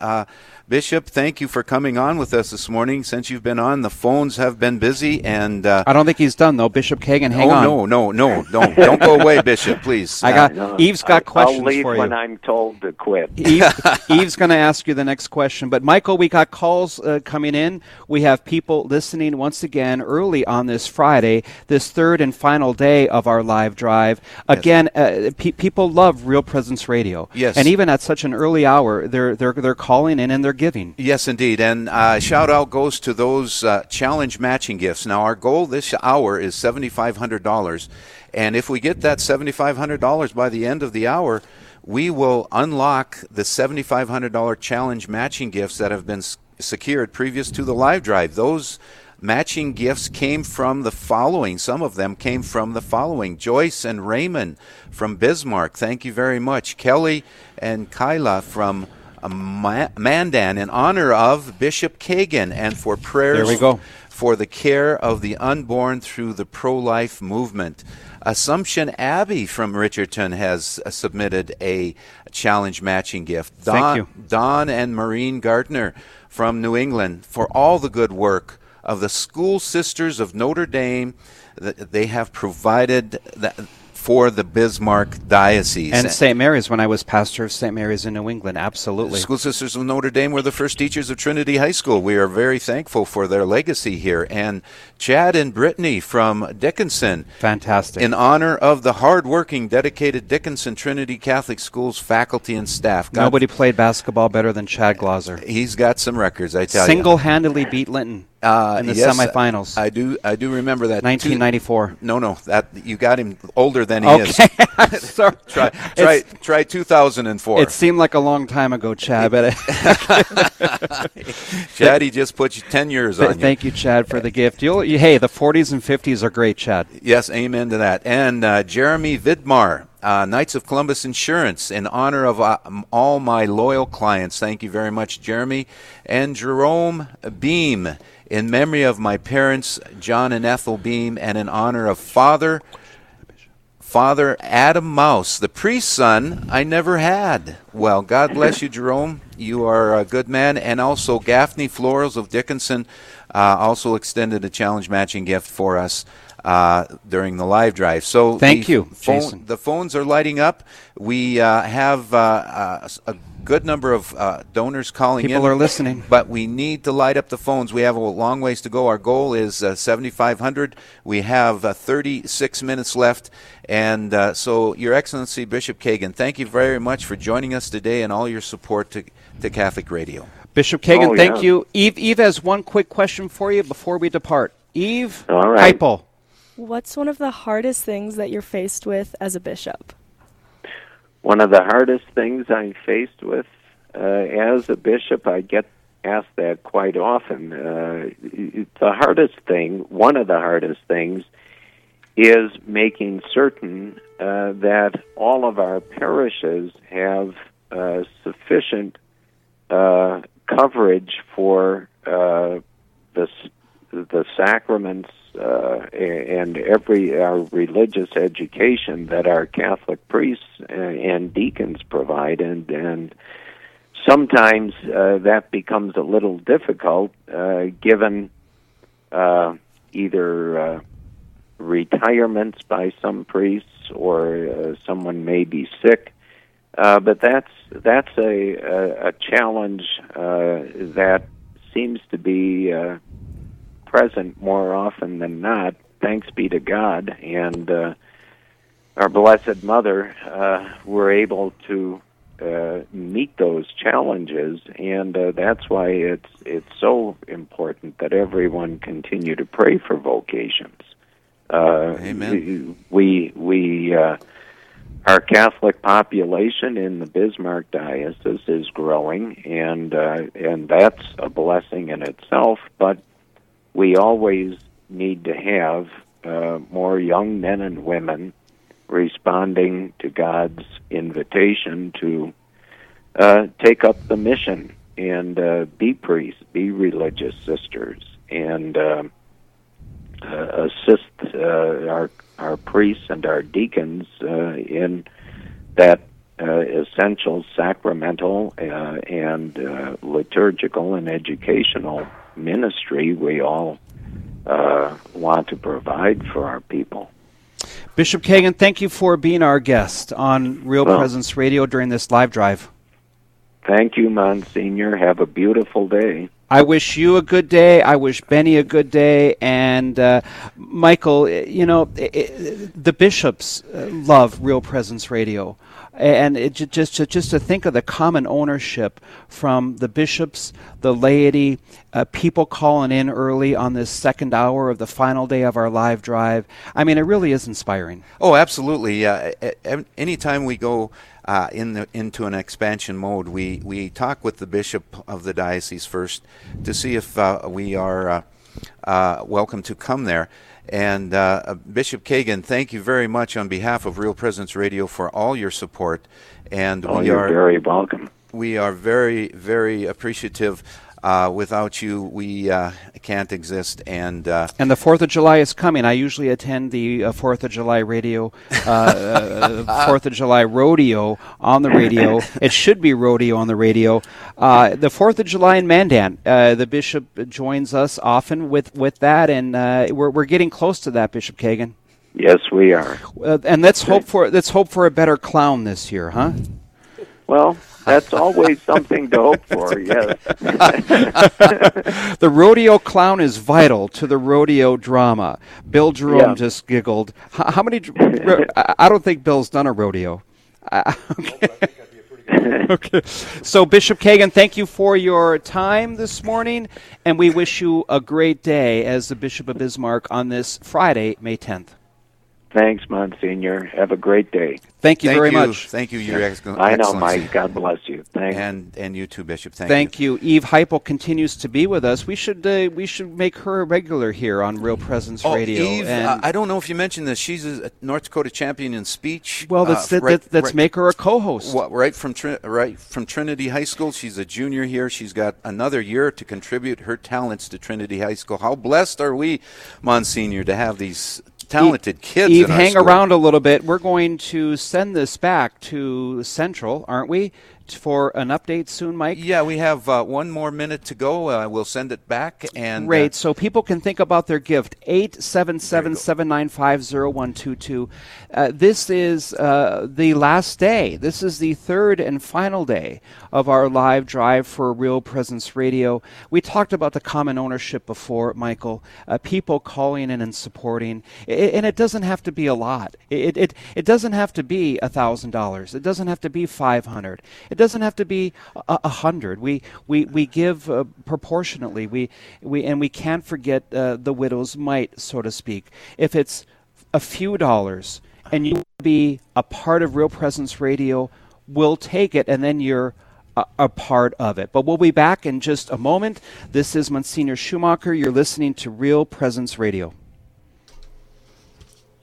[0.68, 3.04] Bishop, thank you for coming on with us this morning.
[3.04, 6.34] Since you've been on, the phones have been busy, and uh, I don't think he's
[6.34, 6.70] done though.
[6.70, 7.64] Bishop Kagan, hang oh on.
[7.64, 10.24] no, no, no, don't don't go away, Bishop, please.
[10.24, 12.12] I got No, Eve's got I- questions I'll leave for when.
[12.12, 13.64] I'm told to quit Eve,
[14.10, 15.70] Eve's going to ask you the next question.
[15.70, 17.84] But Michael, we got calls uh, coming in.
[18.08, 23.08] We have people listening once again early on this Friday, this third and final day
[23.08, 24.20] of our live drive.
[24.50, 27.30] Again, uh, pe- people love Real Presence Radio.
[27.36, 27.56] Yes.
[27.56, 30.96] And even at such an early hour, they're they're they're calling in and they're giving.
[30.98, 31.60] Yes, indeed.
[31.60, 35.06] And uh, shout out goes to those uh, challenge matching gifts.
[35.06, 37.90] Now, our goal this hour is $7,500.
[38.34, 41.42] And if we get that $7,500 by the end of the hour,
[41.84, 46.24] we will unlock the $7,500 challenge matching gifts that have been
[46.60, 48.36] secured previous to the live drive.
[48.36, 48.80] Those
[49.22, 51.58] matching gifts came from the following.
[51.58, 54.58] Some of them came from the following Joyce and Raymond
[54.90, 55.78] from Bismarck.
[55.78, 56.78] Thank you very much.
[56.78, 57.24] Kelly
[57.58, 58.88] and Kyla from
[59.24, 63.80] uh, Ma- Mandan in honor of Bishop Kagan and for prayers There we go.
[64.10, 67.84] for the care of the unborn through the pro life movement.
[68.22, 71.94] Assumption Abbey from Richardton has uh, submitted a
[72.32, 73.54] challenge matching gift.
[73.56, 74.08] Thank Don, you.
[74.28, 75.94] Don and Maureen Gardner
[76.28, 81.14] from New England for all the good work of the School Sisters of Notre Dame
[81.56, 83.58] that they have provided that
[84.06, 85.92] for the Bismarck Diocese.
[85.92, 86.38] And St.
[86.38, 87.74] Mary's, when I was pastor of St.
[87.74, 89.20] Mary's in New England, absolutely.
[89.20, 92.04] School Sisters of Notre Dame were the first teachers of Trinity High School.
[92.04, 94.28] We are very thankful for their legacy here.
[94.30, 94.62] And
[95.00, 97.26] Chad and Brittany from Dickinson.
[97.40, 98.04] Fantastic.
[98.04, 103.12] In honor of the hardworking, dedicated Dickinson Trinity Catholic Schools faculty and staff.
[103.12, 105.38] God- Nobody played basketball better than Chad Glauser.
[105.38, 106.94] He's got some records, I tell you.
[106.94, 109.78] Single-handedly beat Linton Uh, in the yes, semifinals.
[109.78, 110.18] I do.
[110.24, 111.04] I do remember that.
[111.04, 111.98] 1994.
[112.02, 114.24] no, no, that you got him older than he Okay.
[114.24, 114.36] is.
[115.10, 115.36] Sorry.
[115.48, 117.62] try, try, try 2004.
[117.62, 119.56] It seemed like a long time ago, Chad, but
[121.76, 123.34] Chad, he just put you 10 years on you.
[123.36, 124.62] thank you, Chad, for the gift.
[124.62, 126.88] You'll, you, hey, the 40s and 50s are great, Chad.
[127.02, 128.02] Yes, amen to that.
[128.06, 132.58] And uh, Jeremy Vidmar, uh, Knights of Columbus Insurance, in honor of uh,
[132.92, 134.40] all my loyal clients.
[134.40, 135.68] Thank you very much, Jeremy.
[136.06, 137.08] And Jerome
[137.40, 137.98] Beam,
[138.36, 142.62] in memory of my parents, John and Ethel Beam, and in honor of Father.
[143.80, 147.56] Father Adam Maus, the priest's son I never had.
[147.72, 149.22] Well, God bless you, Jerome.
[149.38, 150.58] You are a good man.
[150.58, 152.86] And also, Gaffney Florals of Dickinson
[153.34, 156.04] uh, also extended a challenge matching gift for us
[156.46, 158.06] uh, during the live drive.
[158.06, 159.46] So, Thank the you, phone- Jason.
[159.48, 160.64] The phones are lighting up.
[160.98, 165.30] We uh, have uh, uh, a good number of uh, donors calling in.
[165.32, 166.04] People are listening.
[166.08, 167.74] But we need to light up the phones.
[167.74, 168.88] We have a long ways to go.
[168.88, 170.76] Our goal is uh, 7,500.
[171.04, 173.30] We have uh, 36 minutes left.
[173.68, 178.04] And uh, so, Your Excellency, Bishop Kagan, thank you very much for joining us today
[178.04, 179.04] and all your support to,
[179.42, 180.28] to Catholic Radio.
[180.54, 181.42] Bishop Kagan, Oh, thank yeah.
[181.42, 181.68] you.
[181.74, 184.54] Eve, Eve has one quick question for you before we depart.
[184.74, 185.78] Eve, All right.
[185.78, 186.04] Heipel.
[186.56, 189.94] What's one of the hardest things that you're faced with as a bishop?
[191.22, 193.46] One of the hardest things I'm faced with
[193.94, 195.66] uh, as a bishop, I get
[196.06, 197.52] asked that quite often.
[197.52, 198.10] Uh,
[198.80, 201.24] the hardest thing, one of the hardest things,
[202.16, 207.36] is making certain uh, that all of our parishes have
[207.70, 208.98] uh, sufficient
[209.70, 212.60] uh, coverage for uh,
[213.14, 213.28] the
[213.92, 222.42] the sacraments uh, and every our religious education that our Catholic priests and deacons provide,
[222.42, 223.16] and and
[224.08, 228.30] sometimes uh, that becomes a little difficult uh, given
[229.12, 229.56] uh,
[229.94, 230.80] either uh,
[231.58, 236.12] retirements by some priests or uh, someone may be sick.
[236.78, 240.64] Uh, but that's that's a a, a challenge uh,
[240.96, 241.24] that
[241.74, 242.98] seems to be uh,
[243.96, 245.74] present more often than not.
[246.02, 247.94] Thanks be to God and uh,
[248.98, 250.14] our Blessed Mother.
[250.26, 252.02] Uh, were able to
[252.42, 259.34] uh, meet those challenges, and uh, that's why it's it's so important that everyone continue
[259.38, 260.82] to pray for vocations.
[261.50, 262.76] Uh, Amen.
[262.90, 264.18] We we uh,
[265.08, 271.88] our Catholic population in the Bismarck diocese is growing, and uh, and that's a blessing
[271.90, 272.60] in itself.
[272.78, 272.98] But
[273.76, 274.58] we always
[274.90, 275.90] need to have
[276.24, 278.34] uh, more young men and women
[278.88, 282.34] responding to God's invitation to
[283.16, 289.04] uh, take up the mission and uh, be priests, be religious sisters, and uh,
[290.22, 292.10] uh, assist uh, our
[292.40, 295.06] our priests and our deacons uh, in
[295.76, 296.02] that
[296.38, 299.58] essential sacramental and
[300.02, 302.06] liturgical and educational
[302.38, 303.80] ministry we all
[304.46, 307.12] uh, want to provide for our people.
[307.96, 312.12] Bishop Kagan, thank you for being our guest on Real Well- Presence Radio during this
[312.12, 312.70] live drive.
[313.66, 314.96] Thank you, Monsignor.
[314.96, 316.30] Have a beautiful day.
[316.50, 317.82] I wish you a good day.
[317.82, 319.36] I wish Benny a good day.
[319.42, 320.22] And uh,
[320.56, 325.58] Michael, you know, eh, eh, the bishops uh, love Real Presence Radio.
[325.98, 330.94] And it just to, just to think of the common ownership from the bishops, the
[330.94, 331.60] laity,
[331.94, 335.70] uh, people calling in early on this second hour of the final day of our
[335.70, 336.46] live drive.
[336.76, 338.04] I mean, it really is inspiring.
[338.20, 339.06] Oh, absolutely.
[339.06, 339.32] Uh,
[339.98, 340.92] anytime we go
[341.26, 345.34] uh, in the, into an expansion mode, we, we talk with the bishop of the
[345.34, 346.24] diocese first
[346.64, 348.22] to see if uh, we are uh,
[348.84, 350.30] uh, welcome to come there.
[350.70, 355.10] And uh, Bishop Kagan, thank you very much on behalf of Real Presence Radio for
[355.10, 356.08] all your support.
[356.52, 358.10] And oh, we you're are very welcome.
[358.32, 360.64] We are very, very appreciative
[361.06, 362.72] uh, without you, we uh,
[363.04, 363.84] can't exist.
[363.86, 365.86] And uh, and the Fourth of July is coming.
[365.86, 368.34] I usually attend the uh, Fourth of July radio,
[368.66, 368.70] uh,
[369.68, 372.22] uh, Fourth of July rodeo on the radio.
[372.42, 374.02] it should be rodeo on the radio.
[374.36, 376.18] the Fourth of July in Mandan.
[376.24, 379.54] the bishop joins us often with with that, and
[379.96, 381.74] we're we're getting close to that, Bishop Kagan.
[382.16, 382.98] Yes, we are.
[383.44, 386.32] and let's hope for let's hope for a better clown this year, huh?
[387.28, 390.18] Well, that's always something to hope for, yes.
[392.20, 395.38] the rodeo clown is vital to the rodeo drama.
[395.70, 396.36] Bill Jerome yeah.
[396.36, 397.14] just giggled.
[397.32, 397.82] How, how many?
[398.56, 400.24] I don't think Bill's done a rodeo.
[400.72, 401.50] Uh, okay.
[402.70, 403.02] okay.
[403.06, 406.68] So, Bishop Kagan, thank you for your time this morning,
[407.06, 411.18] and we wish you a great day as the Bishop of Bismarck on this Friday,
[411.22, 411.70] May 10th.
[412.56, 413.66] Thanks, Monsignor.
[413.66, 414.60] Have a great day.
[414.80, 415.38] Thank you Thank very you.
[415.38, 415.68] much.
[415.68, 416.62] Thank you, Your Excellency.
[416.62, 417.30] I know, Mike.
[417.34, 418.04] God bless you.
[418.04, 418.38] Thanks.
[418.38, 419.52] And and you too, Bishop.
[419.52, 419.76] Thank, you.
[419.76, 420.14] Thank you.
[420.14, 420.36] you.
[420.36, 422.08] Eve Heipel continues to be with us.
[422.08, 425.66] We should uh, we should make her a regular here on Real Presence oh, Radio.
[425.66, 427.20] Eve, uh, I don't know if you mentioned this.
[427.20, 429.48] She's a North Dakota champion in speech.
[429.50, 431.54] Well, let's uh, right, let's, let's right, make her a co-host.
[431.54, 433.92] right from Trin- right from Trinity High School.
[433.92, 434.90] She's a junior here.
[434.90, 438.38] She's got another year to contribute her talents to Trinity High School.
[438.38, 439.42] How blessed are we,
[439.82, 442.32] Monsignor, to have these talented kids.
[442.32, 443.64] Eve, hang around a little bit.
[443.64, 447.32] We're going to send this back to Central, aren't we?
[447.74, 449.18] For an update soon, Mike?
[449.20, 451.30] Yeah, we have uh, one more minute to go.
[451.30, 452.46] Uh, we'll send it back.
[452.56, 453.14] and Great.
[453.14, 454.76] Uh, so people can think about their gift.
[454.84, 457.90] 877 795 0122.
[458.34, 460.98] Uh, this is uh, the last day.
[460.98, 463.02] This is the third and final day
[463.32, 466.02] of our live drive for Real Presence Radio.
[466.30, 468.84] We talked about the common ownership before, Michael.
[469.08, 471.04] Uh, people calling in and supporting.
[471.28, 472.96] It, and it doesn't have to be a lot.
[473.10, 475.76] It, it, it doesn't have to be a $1,000.
[475.76, 477.22] It doesn't have to be 500
[477.56, 478.34] it doesn't have to be
[478.68, 479.40] a, a hundred.
[479.40, 481.88] We we we give uh, proportionately.
[481.88, 482.10] We
[482.42, 485.72] we and we can't forget uh, the widow's mite, so to speak.
[485.98, 486.46] If it's
[486.94, 491.10] a few dollars and you be a part of Real Presence Radio,
[491.48, 492.94] we'll take it, and then you're
[493.38, 494.52] a, a, part of it.
[494.52, 496.20] But we'll be back in just a moment.
[496.52, 497.94] This is Monsignor Schumacher.
[497.94, 499.94] You're listening to Real Presence Radio.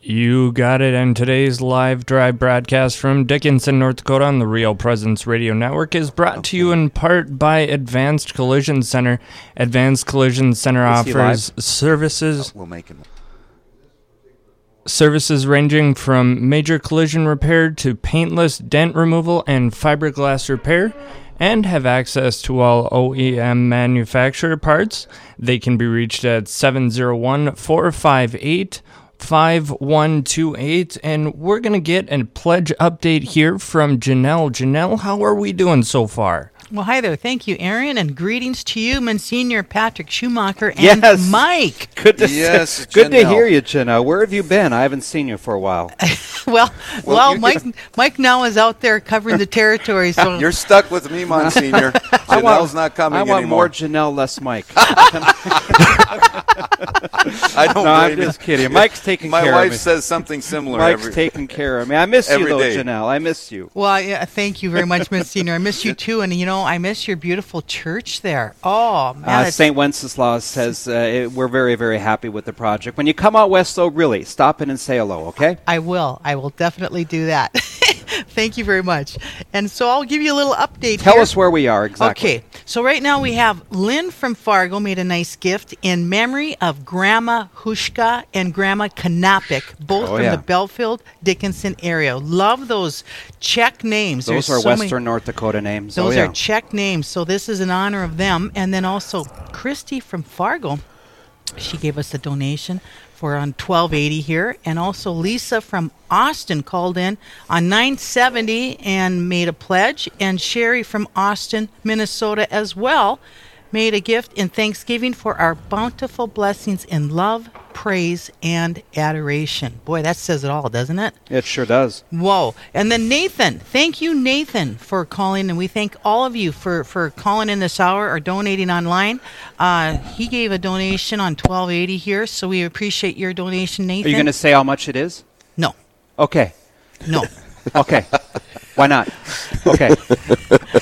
[0.05, 0.95] You got it.
[0.95, 5.95] And today's live drive broadcast from Dickinson, North Dakota on the Real Presence Radio Network
[5.95, 9.21] is brought to you in part by Advanced Collision Center.
[9.57, 12.49] Advanced Collision Center offers services.
[12.49, 13.03] Oh, we'll make him.
[14.87, 20.93] Services ranging from major collision repair to paintless dent removal and fiberglass repair,
[21.39, 25.07] and have access to all OEM manufacturer parts.
[25.39, 28.83] They can be reached at 701 458
[29.23, 30.99] 5128.
[31.03, 34.51] And we're going to get a pledge update here from Janelle.
[34.51, 36.52] Janelle, how are we doing so far?
[36.73, 37.17] Well, hi there.
[37.17, 41.29] Thank you, Aaron, and greetings to you, Monsignor Patrick Schumacher and yes.
[41.29, 41.95] Mike.
[42.03, 44.05] Good to yes, good to hear you, Janelle.
[44.05, 44.73] Where have you been?
[44.73, 45.93] I haven't seen you for a while.
[46.47, 46.73] well,
[47.05, 47.63] well, well Mike
[47.97, 50.13] Mike now is out there covering the territory.
[50.13, 51.93] So you're stuck with me, Monsignor.
[52.33, 53.59] Janelle's want, not coming I want anymore.
[53.59, 54.67] more Janelle, less Mike.
[57.55, 57.85] I don't.
[57.85, 58.73] No, I'm just kidding.
[58.73, 59.61] Mike's taking My care of me.
[59.61, 60.79] My wife says something similar.
[60.79, 61.97] Mike's every, taking care of me.
[61.97, 62.77] I miss you, though, day.
[62.77, 63.07] Janelle.
[63.07, 63.71] I miss you.
[63.75, 65.55] Well, yeah, thank you very much, Monsignor.
[65.55, 68.55] I miss you too, and you know, I miss your beautiful church there.
[68.63, 72.97] Oh man, uh, Saint Wenceslaus says uh, it, we're very, very happy with the project.
[72.97, 75.27] When you come out west, though, really stop in and say hello.
[75.27, 75.59] Okay?
[75.67, 76.21] I will.
[76.25, 77.53] I will definitely do that.
[78.29, 79.17] Thank you very much.
[79.53, 81.01] And so I'll give you a little update.
[81.01, 81.23] Tell here.
[81.23, 82.39] us where we are exactly.
[82.39, 82.45] Okay.
[82.73, 86.87] So right now we have Lynn from Fargo made a nice gift in memory of
[86.87, 90.37] Grandma Hushka and Grandma Kanapik, both oh, from yeah.
[90.37, 92.17] the Belfield Dickinson area.
[92.17, 93.05] Love those
[93.41, 94.25] Czech names.
[94.25, 95.99] Those There's are so Western many, North Dakota names.
[95.99, 96.29] Oh, those oh, yeah.
[96.31, 97.07] are Czech names.
[97.07, 98.51] So this is in honor of them.
[98.55, 100.79] And then also Christy from Fargo.
[101.59, 102.81] She gave us a donation
[103.23, 104.57] for on 1280 here.
[104.65, 110.09] And also Lisa from Austin called in on 970 and made a pledge.
[110.19, 113.21] And Sherry from Austin, Minnesota as well
[113.73, 119.81] made a gift in thanksgiving for our bountiful blessings in love, praise, and adoration.
[119.85, 121.15] Boy, that says it all, doesn't it?
[121.31, 122.05] It sure does.
[122.11, 122.55] Whoa.
[122.75, 125.49] And then Nathan, thank you, Nathan, for calling.
[125.49, 129.21] And we thank all of you for, for calling in this hour or donating online.
[129.59, 134.07] Uh, he gave a donation on 1280 here, so we appreciate your donation, Nathan.
[134.07, 135.25] Are you going to say how much it is?
[135.57, 135.75] No.
[136.19, 136.53] Okay.
[137.09, 137.25] No.
[137.75, 138.07] okay.
[138.75, 139.09] Why not?
[139.67, 139.95] Okay.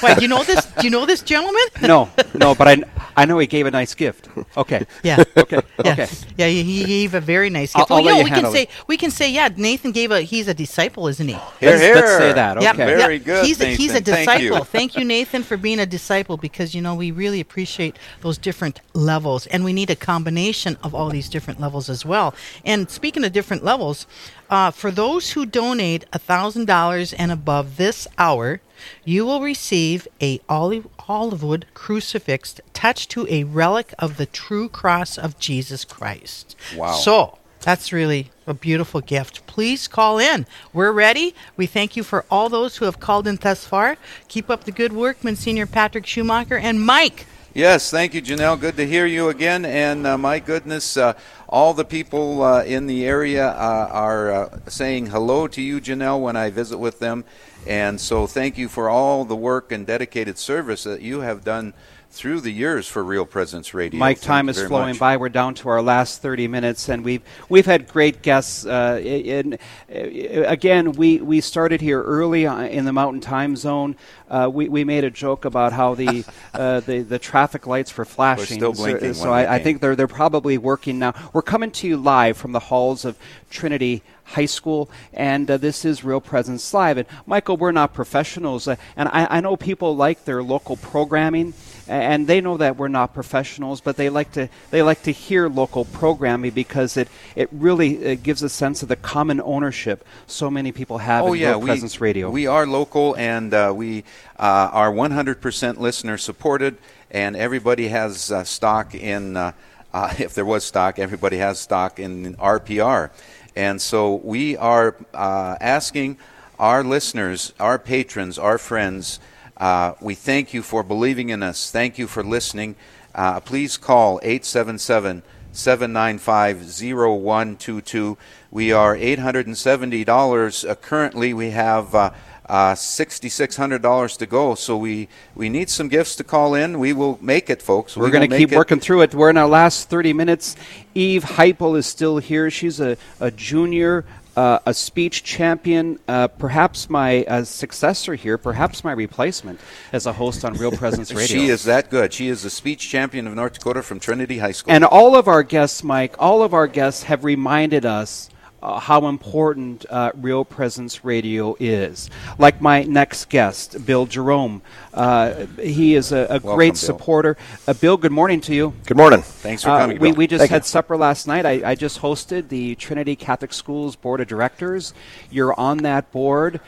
[0.03, 0.60] Wait, you know this?
[0.81, 1.63] Do you know this gentleman?
[1.83, 2.83] no, no, but I,
[3.17, 4.29] I know he gave a nice gift.
[4.57, 4.87] Okay.
[5.03, 5.23] Yeah.
[5.37, 5.61] Okay.
[5.85, 5.93] Yeah.
[5.93, 6.09] Okay.
[6.37, 7.91] Yeah, he he gave a very nice I'll- gift.
[7.91, 8.71] I'll well, let yeah, you we can say it.
[8.87, 9.49] we can say yeah.
[9.57, 11.35] Nathan gave a he's a disciple, isn't he?
[11.35, 11.95] Here, Let's- here.
[11.95, 12.65] let's say that, okay.
[12.65, 12.77] yep.
[12.77, 14.15] Very good, He's a, he's a Nathan.
[14.15, 14.59] Thank disciple.
[14.59, 14.65] you.
[14.79, 18.81] Thank you, Nathan, for being a disciple because you know we really appreciate those different
[18.95, 22.35] levels, and we need a combination of all these different levels as well.
[22.65, 24.07] And speaking of different levels,
[24.49, 28.61] uh, for those who donate thousand dollars and above this hour,
[29.05, 34.69] you will receive a olive olive wood crucifix attached to a relic of the true
[34.69, 36.57] cross of Jesus Christ.
[36.77, 36.93] Wow.
[36.93, 39.47] So that's really a beautiful gift.
[39.47, 40.47] Please call in.
[40.73, 41.35] We're ready.
[41.57, 43.97] We thank you for all those who have called in thus far.
[44.29, 47.27] Keep up the good work, Monsignor Patrick Schumacher and Mike.
[47.53, 48.61] Yes, thank you, Janelle.
[48.61, 49.65] Good to hear you again.
[49.65, 51.15] And uh, my goodness, uh,
[51.49, 56.23] all the people uh, in the area uh, are uh, saying hello to you, Janelle,
[56.23, 57.25] when I visit with them.
[57.67, 61.75] And so thank you for all the work and dedicated service that you have done
[62.13, 63.99] through the years for Real Presence Radio.
[63.99, 64.99] Mike, Thank time is flowing much.
[64.99, 65.17] by.
[65.17, 68.67] We're down to our last 30 minutes, and we've we've had great guests.
[68.67, 73.95] Uh, in, again, we, we started here early uh, in the Mountain Time Zone.
[74.29, 78.05] Uh, we, we made a joke about how the uh, the, the traffic lights were
[78.05, 78.59] flashing.
[78.59, 81.15] still So- blinking So, I, I think they're they're probably working now.
[81.33, 83.17] We're coming to you live from the halls of
[83.51, 86.99] Trinity High School, and uh, this is Real Presence Live.
[86.99, 91.53] And Michael, we're not professionals, uh, and I, I know people like their local programming,
[91.91, 95.49] and they know that we're not professionals, but they like to they like to hear
[95.49, 100.51] local programming because it it really uh, gives a sense of the common ownership so
[100.51, 102.31] many people have Oh in yeah, Real we, Presence Radio.
[102.31, 104.05] We are local, and uh, we
[104.39, 106.79] uh, are 100% listener supported,
[107.11, 109.37] and everybody has uh, stock in.
[109.37, 109.53] Uh,
[109.93, 113.11] uh, if there was stock, everybody has stock in RPR,
[113.57, 116.19] and so we are uh, asking
[116.61, 119.19] our listeners, our patrons, our friends.
[119.61, 121.71] Uh, we thank you for believing in us.
[121.71, 122.77] Thank you for listening.
[123.15, 128.17] Uh, please call 877 795 0122.
[128.51, 130.69] We are $870.
[130.69, 132.11] Uh, currently, we have uh,
[132.49, 134.55] uh, $6,600 to go.
[134.55, 136.79] So we, we need some gifts to call in.
[136.79, 137.97] We will make it, folks.
[137.99, 138.57] We're We going to keep it.
[138.57, 139.15] working through it.
[139.15, 140.57] We're in our last 30 minutes.
[140.95, 142.51] Eve Heipel is still here.
[142.51, 148.85] She's a, a junior, uh, a speech champion, uh, perhaps my uh, successor here, perhaps
[148.85, 149.61] my replacement
[149.93, 151.27] as a host on Real Presence Radio.
[151.27, 152.13] She is that good.
[152.13, 154.73] She is the speech champion of North Dakota from Trinity High School.
[154.73, 158.31] And all of our guests, Mike, all of our guests have reminded us
[158.63, 162.11] uh, how important uh, Real Presence Radio is.
[162.39, 164.63] Like my next guest, Bill Jerome.
[164.93, 166.77] Uh, he is a, a Welcome, great Bill.
[166.77, 167.37] supporter.
[167.67, 168.75] Uh, Bill, good morning to you.
[168.87, 169.23] Good morning.
[169.23, 169.99] Thanks for Uh, coming.
[169.99, 170.17] we, Bill.
[170.19, 170.69] we just Thank had you.
[170.69, 171.47] supper last night.
[171.47, 174.93] I, I just hosted the Trinity Catholic Schools Board of Directors.
[175.31, 176.61] You're on that board.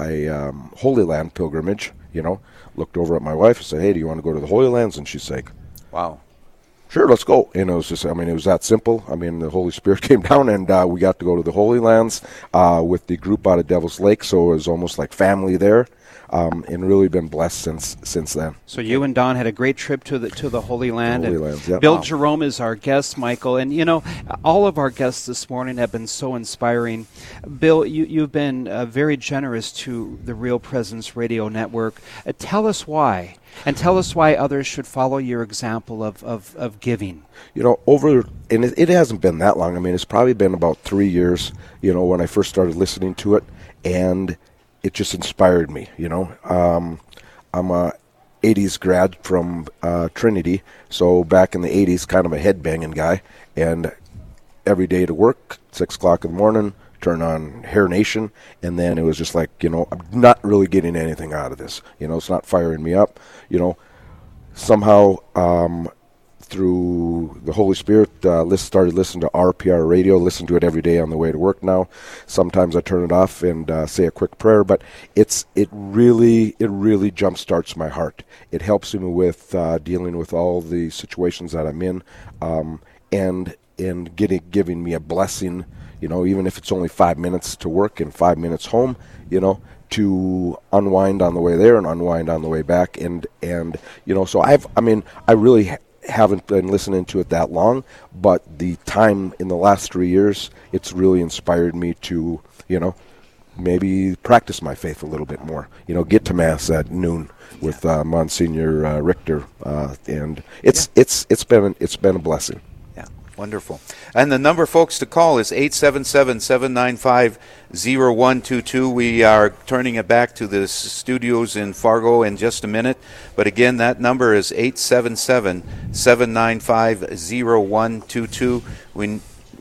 [0.00, 1.92] a um, Holy Land pilgrimage.
[2.12, 2.40] You know,
[2.76, 4.46] looked over at my wife and said, "Hey, do you want to go to the
[4.46, 5.50] Holy Lands?" And she's like,
[5.94, 6.20] Wow.
[6.94, 7.50] Sure, let's go.
[7.56, 9.02] And it was just, I mean, it was that simple.
[9.08, 11.50] I mean, the Holy Spirit came down and uh, we got to go to the
[11.50, 12.22] Holy Lands
[12.52, 14.22] uh, with the group out of Devil's Lake.
[14.22, 15.88] So it was almost like family there.
[16.30, 18.56] Um, and really been blessed since since then.
[18.66, 21.24] So you and Dawn had a great trip to the to the Holy Land.
[21.24, 21.80] Holy and Lands, yep.
[21.80, 22.00] Bill Wow.
[22.00, 24.02] Jerome is our guest, Michael, and you know
[24.42, 27.06] all of our guests this morning have been so inspiring.
[27.60, 32.00] Bill, you you've been uh, very generous to the Real Presence Radio Network.
[32.26, 33.36] Uh, tell us why,
[33.66, 37.24] and tell us why others should follow your example of of, of giving.
[37.54, 39.76] you know, over, and it, it hasn't been that long.
[39.76, 43.14] I mean, it's probably been about three years, you know, when I first started listening
[43.16, 43.44] to it,
[43.84, 44.36] and
[44.82, 46.32] it just inspired me, you know.
[46.44, 47.00] Um,
[47.52, 47.92] I'm a
[48.42, 53.22] 80s grad from uh, Trinity, so back in the 80s, kind of a headbanging guy,
[53.56, 53.92] and
[54.66, 56.74] every day to work, 6 o'clock in the morning,
[57.04, 58.32] turn on Hair Nation,
[58.62, 61.58] and then it was just like, you know, I'm not really getting anything out of
[61.58, 61.82] this.
[61.98, 63.76] You know, it's not firing me up, you know
[64.54, 65.88] somehow um,
[66.40, 70.16] through the Holy Spirit, uh, list, started listening to RPR radio.
[70.16, 71.88] Listen to it every day on the way to work now.
[72.26, 74.82] Sometimes I turn it off and uh, say a quick prayer, but
[75.14, 78.22] it's it really it really jump starts my heart.
[78.50, 82.02] It helps me with uh, dealing with all the situations that I'm in,
[82.40, 82.80] um,
[83.10, 85.64] and and getting giving me a blessing.
[86.00, 88.96] You know, even if it's only five minutes to work and five minutes home.
[89.30, 89.60] You know,
[89.90, 94.14] to unwind on the way there and unwind on the way back and and you
[94.14, 95.76] know so i've i mean i really ha-
[96.08, 100.50] haven't been listening to it that long but the time in the last three years
[100.72, 102.94] it's really inspired me to you know
[103.56, 107.30] maybe practice my faith a little bit more you know get to mass at noon
[107.60, 112.60] with uh, monsignor uh, richter uh, and it's it's it's been it's been a blessing
[112.60, 112.73] Yeah,
[113.36, 113.80] wonderful.
[114.14, 117.38] And the number, folks, to call is 877 795
[117.72, 118.90] 0122.
[118.90, 122.98] We are turning it back to the studios in Fargo in just a minute.
[123.36, 125.62] But again, that number is 877
[125.92, 128.62] 795 0122.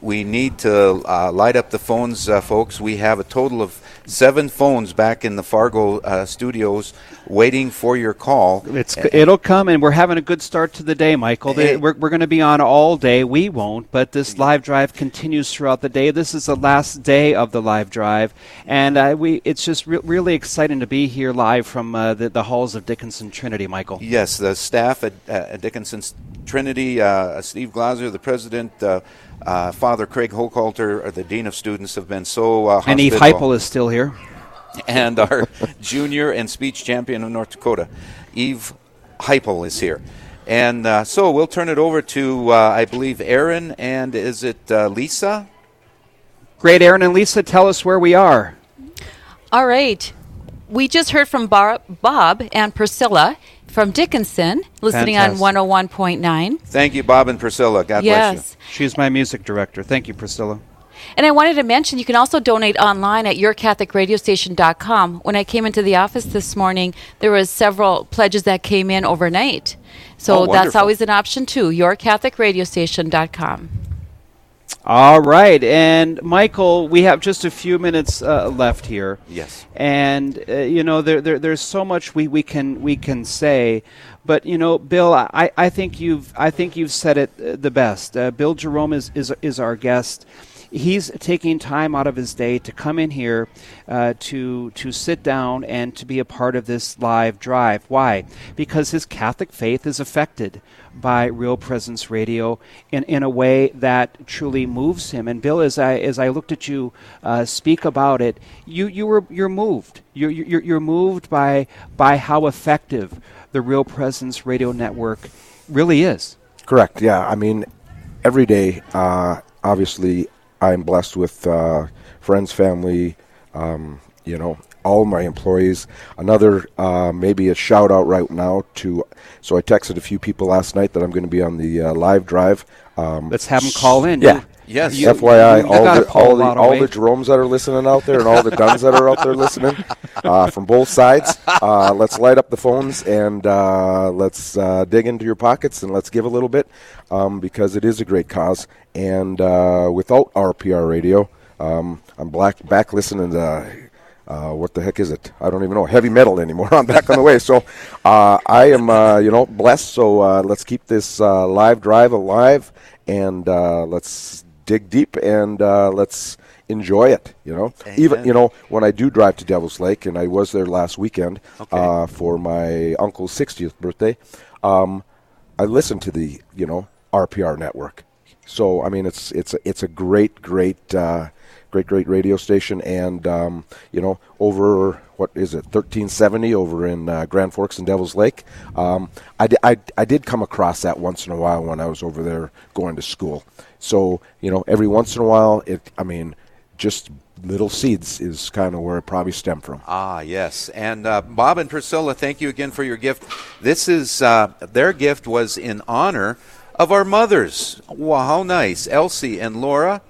[0.03, 2.81] We need to uh, light up the phones, uh, folks.
[2.81, 6.93] We have a total of seven phones back in the Fargo uh, studios
[7.25, 8.65] waiting for your call.
[8.67, 11.53] It's it'll come, and we're having a good start to the day, Michael.
[11.53, 11.77] They- Hey.
[11.77, 13.23] we're we're going to be on all day.
[13.23, 16.11] We won't, but this live drive continues throughout the day.
[16.11, 18.33] This is the last day of the live drive,
[18.67, 22.27] and uh, we it's just re- really exciting to be here live from uh, the,
[22.27, 23.99] the halls of Dickinson Trinity, Michael.
[24.01, 26.13] Yes, the staff at, at Dickinson's
[26.45, 28.73] Trinity, uh, Steve Glaser, the president,
[29.45, 33.13] uh, Father Craig Hochhalter, uh, the dean of students, have been so uh, And Eve
[33.13, 33.49] hospitable.
[33.49, 34.13] Heipel is still here.
[34.87, 35.47] and our
[35.81, 37.87] junior and speech champion of North Dakota,
[38.33, 38.73] Eve
[39.19, 40.01] Heipel, is here.
[40.45, 44.59] And uh, so we'll turn it over to, uh, I believe, Aaron and is it
[44.71, 45.47] uh, Lisa?
[46.59, 48.57] Great, Aaron and Lisa, tell us where we are.
[49.51, 50.11] All right.
[50.69, 53.37] We just heard from Bar- Bob and Priscilla
[53.67, 55.41] from Dickinson, listening Fantastic.
[55.43, 56.59] on 101.9.
[56.61, 57.83] Thank you, Bob and Priscilla.
[57.83, 58.57] God bless Yes.
[58.59, 58.65] you.
[58.71, 59.81] She's my music director.
[59.83, 60.59] Thank you, Priscilla.
[61.17, 65.21] And I wanted to mention you can also donate online at yourcatholicradiostation.com.
[65.23, 69.03] When I came into the office this morning, there was several pledges that came in
[69.03, 69.75] overnight.
[70.17, 71.69] So Oh, that's always an option too.
[71.71, 73.69] yourcatholicradiostation.com.
[74.85, 79.17] All right, and Michael, we have just a few minutes uh, left here.
[79.29, 79.65] Yes.
[79.77, 83.81] and uh, you know there, there there's so much we, we can we can say,
[84.25, 87.71] but you know, Bill, I, I think you've I think you've said it uh, the
[87.71, 88.17] best.
[88.17, 90.25] Uh, Bill Jerome is, is is our guest.
[90.73, 93.47] He's taking time out of his day to come in here
[93.87, 97.85] uh, to to sit down and to be a part of this live drive.
[97.89, 98.25] Why?
[98.55, 100.63] Because his Catholic faith is affected
[100.95, 102.57] by Real Presence Radio
[102.91, 105.27] in, in a way that truly moves him.
[105.27, 109.05] And Bill, as I as I looked at you uh, speak about it, you you
[109.05, 110.01] were you're moved.
[110.13, 113.21] You're, you're you're moved by by how effective
[113.51, 115.29] the Real Presence Radio Network
[115.69, 116.37] really is.
[116.65, 116.99] Correct.
[116.99, 117.27] Yeah.
[117.27, 117.65] I mean,
[118.23, 120.27] every day, uh, obviously,
[120.71, 121.87] I'm blessed with uh,
[122.19, 123.15] friends, family,
[123.53, 125.87] um, you know, all my employees.
[126.17, 129.03] Another, uh, maybe a shout out right now to.
[129.41, 131.81] So I texted a few people last night that I'm going to be on the
[131.81, 132.65] uh, live drive.
[132.97, 134.21] Um, Let's have them call in.
[134.21, 134.43] Yeah.
[134.65, 134.95] Yes.
[134.95, 138.19] You- FYI, you all the all the all the Jeromes that are listening out there,
[138.19, 139.75] and all the Duns that are out there listening,
[140.23, 141.37] uh, from both sides.
[141.47, 145.91] Uh, let's light up the phones and uh, let's uh, dig into your pockets and
[145.91, 146.67] let's give a little bit
[147.11, 148.67] um, because it is a great cause.
[148.95, 153.89] And uh, without RPR radio, um, I'm black back listening to.
[154.25, 155.33] Uh, what the heck is it?
[155.41, 155.83] I don't even know.
[155.83, 156.69] Heavy metal anymore.
[156.73, 157.39] I'm back on the way.
[157.39, 157.65] So
[158.05, 159.89] uh, I am, uh, you know, blessed.
[159.89, 162.71] So uh, let's keep this uh, live drive alive
[163.05, 166.37] and uh, let's dig deep and uh, let's
[166.69, 167.33] enjoy it.
[167.43, 170.51] You know, even you know when I do drive to Devil's Lake, and I was
[170.51, 171.39] there last weekend
[171.71, 174.17] uh, for my uncle's 60th birthday.
[174.63, 175.03] Um,
[175.59, 178.03] I listen to the you know RPR network.
[178.45, 181.29] So I mean, it's it's a, it's a great great uh,
[181.73, 187.09] great great radio station, and um, you know over what is it 1370 over in
[187.09, 188.43] uh, Grand Forks and Devil's Lake.
[188.75, 189.09] Um,
[189.39, 192.03] I, di- I I did come across that once in a while when I was
[192.03, 193.43] over there going to school.
[193.79, 196.35] So you know every once in a while, it I mean
[196.77, 197.09] just
[197.43, 199.81] little seeds is kind of where it probably stemmed from.
[199.87, 200.69] Ah, yes.
[200.69, 203.25] And uh, Bob and Priscilla, thank you again for your gift.
[203.61, 206.37] This is uh, their gift was in honor
[206.75, 207.81] of our mothers.
[207.89, 208.87] Wow, how nice.
[208.87, 210.01] Elsie and Laura,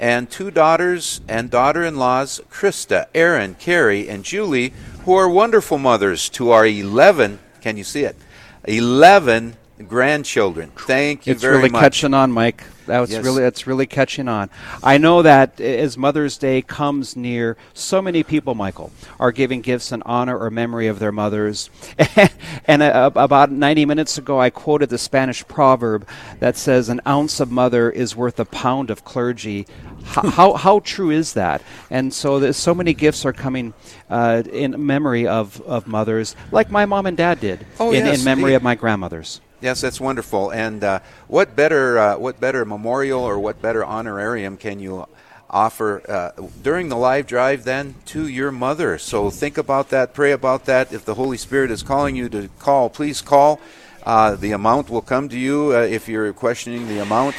[0.00, 4.72] and two daughters and daughter in laws, Krista, Erin, Carrie, and Julie,
[5.04, 8.16] who are wonderful mothers to our 11, can you see it?
[8.64, 10.72] 11 grandchildren.
[10.76, 11.82] Thank you it's very really much.
[11.82, 12.64] catching on, Mike.
[12.86, 13.24] That's Yes.
[13.24, 14.50] really that's really catching on.
[14.82, 18.90] I know that as Mother's Day comes near, so many people, Michael,
[19.20, 21.70] are giving gifts in honor or memory of their mothers.
[22.66, 26.06] and uh, about 90 minutes ago, I quoted the Spanish proverb
[26.40, 29.66] that says, "An ounce of mother is worth a pound of clergy."
[30.04, 31.62] How, how how true is that?
[31.90, 33.74] And so so many gifts are coming
[34.08, 38.18] uh, in memory of, of mothers, like my mom and dad did, Oh, in, yes,
[38.18, 38.56] in memory indeed.
[38.56, 39.40] of my grandmothers.
[39.60, 40.50] Yes, that's wonderful.
[40.50, 45.06] And uh, what better uh, what better memorial or what better honorarium can you
[45.48, 46.30] offer uh,
[46.62, 48.98] during the live drive then to your mother?
[48.98, 50.92] So think about that, pray about that.
[50.92, 53.60] If the Holy Spirit is calling you to call, please call.
[54.02, 57.34] Uh, the amount will come to you uh, if you're questioning the amount.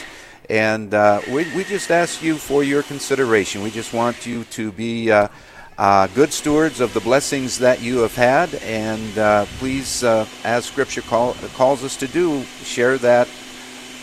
[0.51, 3.63] And uh, we, we just ask you for your consideration.
[3.63, 5.29] We just want you to be uh,
[5.77, 8.55] uh, good stewards of the blessings that you have had.
[8.55, 13.29] And uh, please, uh, as Scripture call, calls us to do, share that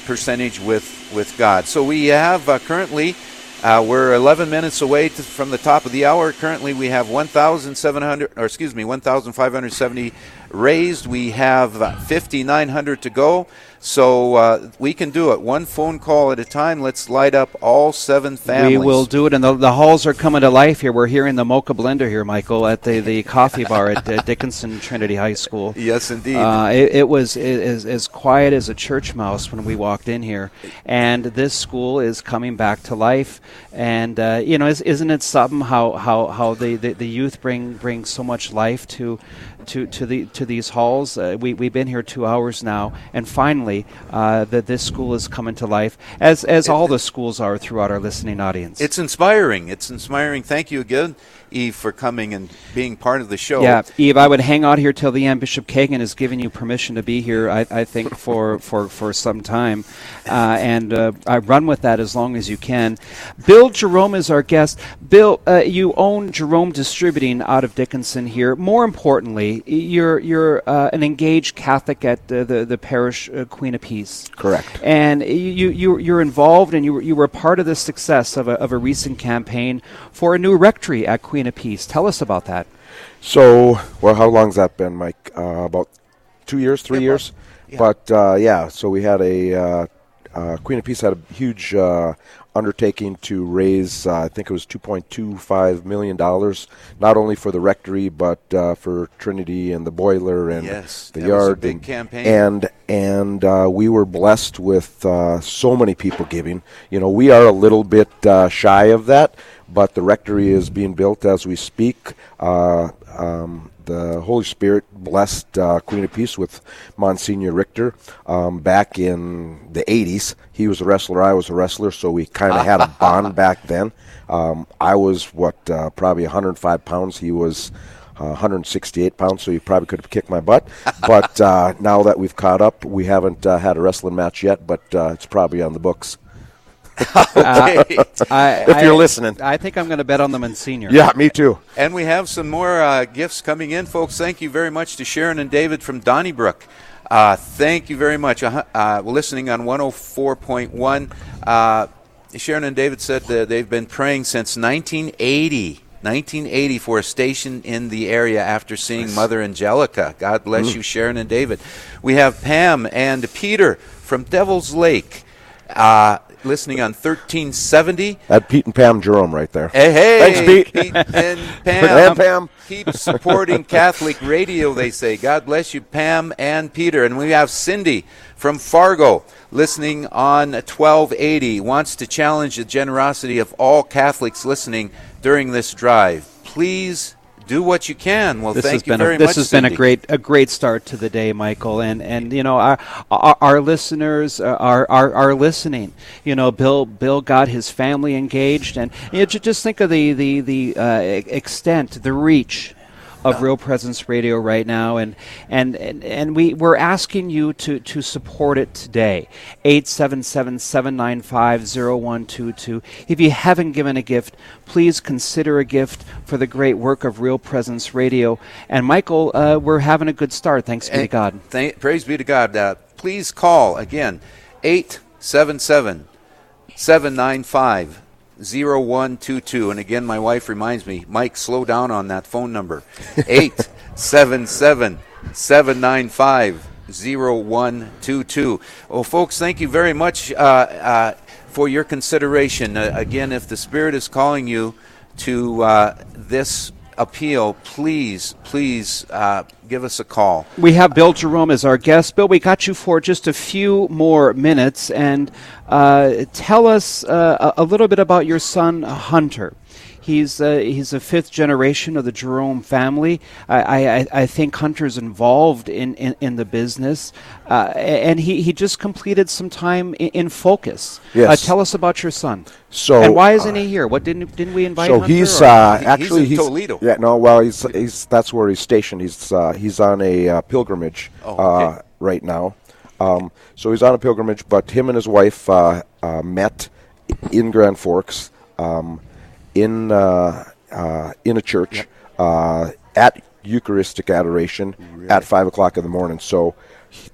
[0.06, 1.66] percentage with, with God.
[1.66, 3.14] So we have uh, currently,
[3.62, 6.32] we're 11 minutes away to, from the top of the hour.
[6.32, 10.14] Currently, we have 1,700, or excuse me, 1,570
[10.50, 11.06] raised.
[11.06, 13.46] We have uh, 5,900 to go.
[13.80, 16.80] So uh, we can do it one phone call at a time.
[16.80, 18.78] Let's light up all seven families.
[18.78, 20.92] We will do it, and the, the halls are coming to life here.
[20.92, 25.14] We're hearing the mocha blender here, Michael, at the, the coffee bar at Dickinson Trinity
[25.14, 25.74] High School.
[25.88, 26.36] Yes, indeed.
[26.36, 30.22] Uh, it, it was as, as quiet as a church mouse when we walked in
[30.22, 30.50] here,
[30.84, 33.40] and this school is coming back to life.
[33.72, 37.40] And uh, you know, is, isn't it something how how, how the, the, the youth
[37.40, 39.18] bring bring so much life to
[39.68, 41.16] to, to the to these halls?
[41.16, 45.28] Uh, we we've been here two hours now, and finally, uh, that this school is
[45.28, 48.80] coming to life, as as all the schools are throughout our listening audience.
[48.80, 49.68] It's inspiring.
[49.68, 50.42] It's inspiring.
[50.42, 51.16] Thank you again,
[51.50, 53.62] Eve, for coming and being part of the show.
[53.62, 55.40] Yeah, Eve, I would hang out here till the end.
[55.40, 59.12] Bishop Kagan has given you permission to be here, I, I think, for, for, for
[59.12, 59.84] some time.
[60.26, 62.98] Uh, and uh, I run with that as long as you can.
[63.46, 64.78] Bill Jerome is our guest.
[65.08, 68.54] Bill, uh, you own Jerome Distributing out of Dickinson here.
[68.56, 73.74] More importantly, you're, you're uh, an engaged Catholic at uh, the, the parish uh, Queen
[73.74, 74.28] of Peace.
[74.36, 74.80] Correct.
[74.82, 78.48] And you, you, you're involved and you were, you were part of the success of
[78.48, 79.82] a, of a recent campaign
[80.12, 81.86] for a new rectory at Queen of Peace.
[81.86, 82.66] Tell us about that.
[83.20, 85.30] So, well, how long's that been, Mike?
[85.36, 85.88] Uh, about
[86.46, 87.32] two years, three years.
[87.76, 89.88] But uh, yeah, so we had a
[90.38, 92.14] uh, Queen of Peace had a huge uh,
[92.54, 94.06] undertaking to raise.
[94.06, 96.68] Uh, I think it was two point two five million dollars,
[97.00, 101.20] not only for the rectory but uh, for Trinity and the boiler and Yes, the
[101.20, 101.60] that was a yard.
[101.60, 102.26] big and, campaign.
[102.26, 106.62] And and uh, we were blessed with uh, so many people giving.
[106.90, 109.34] You know, we are a little bit uh, shy of that,
[109.68, 112.14] but the rectory is being built as we speak.
[112.40, 116.60] Uh, um, the Holy Spirit blessed uh, Queen of Peace with
[116.98, 117.94] Monsignor Richter
[118.26, 120.34] um, back in the 80s.
[120.52, 123.34] He was a wrestler, I was a wrestler, so we kind of had a bond
[123.34, 123.92] back then.
[124.28, 127.18] Um, I was, what, uh, probably 105 pounds.
[127.18, 127.72] He was
[128.20, 130.68] uh, 168 pounds, so he probably could have kicked my butt.
[131.06, 134.66] But uh, now that we've caught up, we haven't uh, had a wrestling match yet,
[134.66, 136.18] but uh, it's probably on the books.
[137.38, 137.84] Uh,
[138.30, 139.40] I, if you're I- listening.
[139.40, 140.88] I think I'm going to bet on the Monsignor.
[140.90, 141.58] Yeah, me too.
[141.76, 144.18] And we have some more uh, gifts coming in, folks.
[144.18, 146.66] Thank you very much to Sharon and David from Donnybrook.
[147.10, 148.42] Uh, thank you very much.
[148.42, 151.12] Uh, uh, we're listening on 104.1.
[151.46, 151.86] Uh,
[152.36, 155.80] Sharon and David said that they've been praying since 1980.
[156.00, 160.14] 1980 for a station in the area after seeing Mother Angelica.
[160.18, 160.74] God bless Mm.
[160.76, 161.60] you, Sharon and David.
[162.02, 165.24] We have Pam and Peter from Devil's Lake
[165.70, 168.18] uh, listening on 1370.
[168.28, 169.68] That Pete and Pam Jerome right there.
[169.68, 170.94] Hey, hey, Thanks, Pete.
[170.96, 172.08] and Pam.
[172.08, 172.48] And Pam.
[172.68, 175.16] Keep supporting Catholic radio, they say.
[175.16, 177.04] God bless you, Pam and Peter.
[177.04, 178.04] And we have Cindy
[178.36, 181.60] from Fargo listening on 1280.
[181.60, 184.90] Wants to challenge the generosity of all Catholics listening
[185.22, 186.28] during this drive.
[186.44, 187.14] Please
[187.48, 188.42] do what you can.
[188.42, 189.36] Well, this thank has you been very a, this much.
[189.36, 191.80] has been a great a great start to the day, Michael.
[191.80, 192.78] And and you know our
[193.10, 195.92] our, our listeners uh, are, are are listening.
[196.24, 200.12] You know, Bill Bill got his family engaged, and you know, just think of the
[200.12, 202.74] the the uh, extent, the reach.
[203.24, 205.16] Of Real Presence Radio right now, and
[205.48, 209.28] and, and, and we, we're asking you to, to support it today.
[209.64, 212.82] 877 795 0122.
[213.08, 217.20] If you haven't given a gift, please consider a gift for the great work of
[217.20, 218.38] Real Presence Radio.
[218.68, 221.40] And Michael, uh, we're having a good start, thanks be to God.
[221.48, 222.54] Thank, praise be to God.
[222.56, 224.20] Uh, please call again
[224.62, 226.08] 877
[226.74, 228.02] 795
[228.38, 229.70] 0122.
[229.70, 232.82] And again, my wife reminds me, Mike, slow down on that phone number
[233.26, 234.98] 877
[235.32, 238.60] 795 0122.
[238.88, 241.12] Well, folks, thank you very much uh, uh,
[241.48, 242.76] for your consideration.
[242.76, 244.74] Uh, again, if the Spirit is calling you
[245.18, 250.46] to uh, this appeal, please, please uh, give us a call.
[250.58, 252.16] We have Bill Jerome as our guest.
[252.16, 255.30] Bill, we got you for just a few more minutes, and
[255.68, 259.54] uh, tell us uh, a a little bit about your son, Hunter.
[260.08, 263.20] He's uh, he's a fifth generation of the Jerome family.
[263.46, 267.12] I, I, I think Hunter's involved in, in, in the business,
[267.46, 270.98] uh, and he, he just completed some time in, in Focus.
[271.12, 271.28] Yes.
[271.28, 272.46] Uh, tell us about your son.
[272.70, 273.86] So, and why isn't uh, he here?
[273.86, 274.88] What didn't didn't we invite?
[274.88, 276.78] So Hunter, he's or- uh, actually in Toledo.
[276.80, 279.02] Yeah, no, well, he's he's that's where he's stationed.
[279.02, 281.64] He's uh, he's on a uh, pilgrimage Oh, okay.
[281.64, 282.54] uh, right now.
[282.98, 286.70] Um, so he's on a pilgrimage, but him and his wife uh, uh, met
[287.30, 289.00] in Grand Forks um,
[289.62, 291.86] in uh, uh, in a church
[292.18, 294.74] uh, at Eucharistic adoration
[295.08, 296.18] at five o'clock in the morning.
[296.18, 296.54] So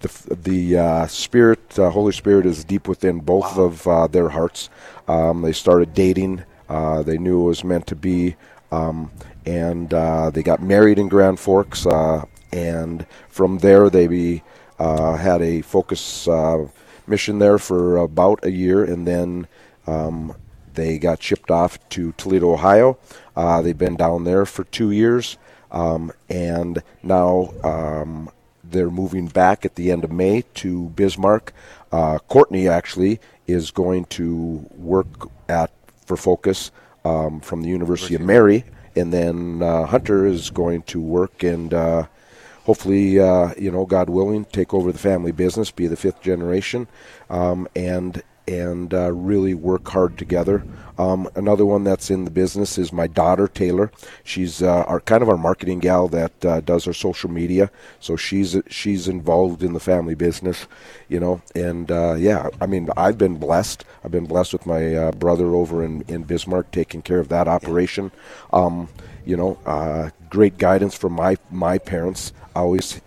[0.00, 4.70] the the uh, Spirit, uh, Holy Spirit, is deep within both of uh, their hearts.
[5.08, 6.44] Um, they started dating.
[6.68, 8.36] Uh, they knew it was meant to be,
[8.72, 9.10] um,
[9.44, 11.86] and uh, they got married in Grand Forks.
[11.86, 14.42] Uh, and from there, they be,
[14.78, 16.66] uh, had a focus uh,
[17.06, 19.46] mission there for about a year, and then
[19.86, 20.34] um,
[20.74, 22.98] they got shipped off to Toledo, Ohio.
[23.36, 25.36] Uh, they've been down there for two years,
[25.70, 28.30] um, and now um,
[28.62, 31.52] they're moving back at the end of May to Bismarck.
[31.90, 35.70] Uh, Courtney actually is going to work at
[36.06, 36.70] for Focus
[37.04, 38.64] um, from the University of Mary,
[38.96, 41.72] and then uh, Hunter is going to work and.
[41.72, 42.06] Uh,
[42.64, 46.88] hopefully, uh, you know, God willing, take over the family business, be the fifth generation,
[47.28, 50.64] um, and and uh, really work hard together.
[50.96, 53.90] Um, another one that's in the business is my daughter Taylor.
[54.22, 57.70] She's uh, our kind of our marketing gal that uh, does our social media.
[58.00, 60.66] So she's she's involved in the family business,
[61.08, 61.42] you know.
[61.54, 63.84] And uh, yeah, I mean, I've been blessed.
[64.04, 67.48] I've been blessed with my uh, brother over in, in Bismarck taking care of that
[67.48, 68.12] operation.
[68.52, 68.88] Um,
[69.24, 73.00] you know, uh, great guidance from my my parents, always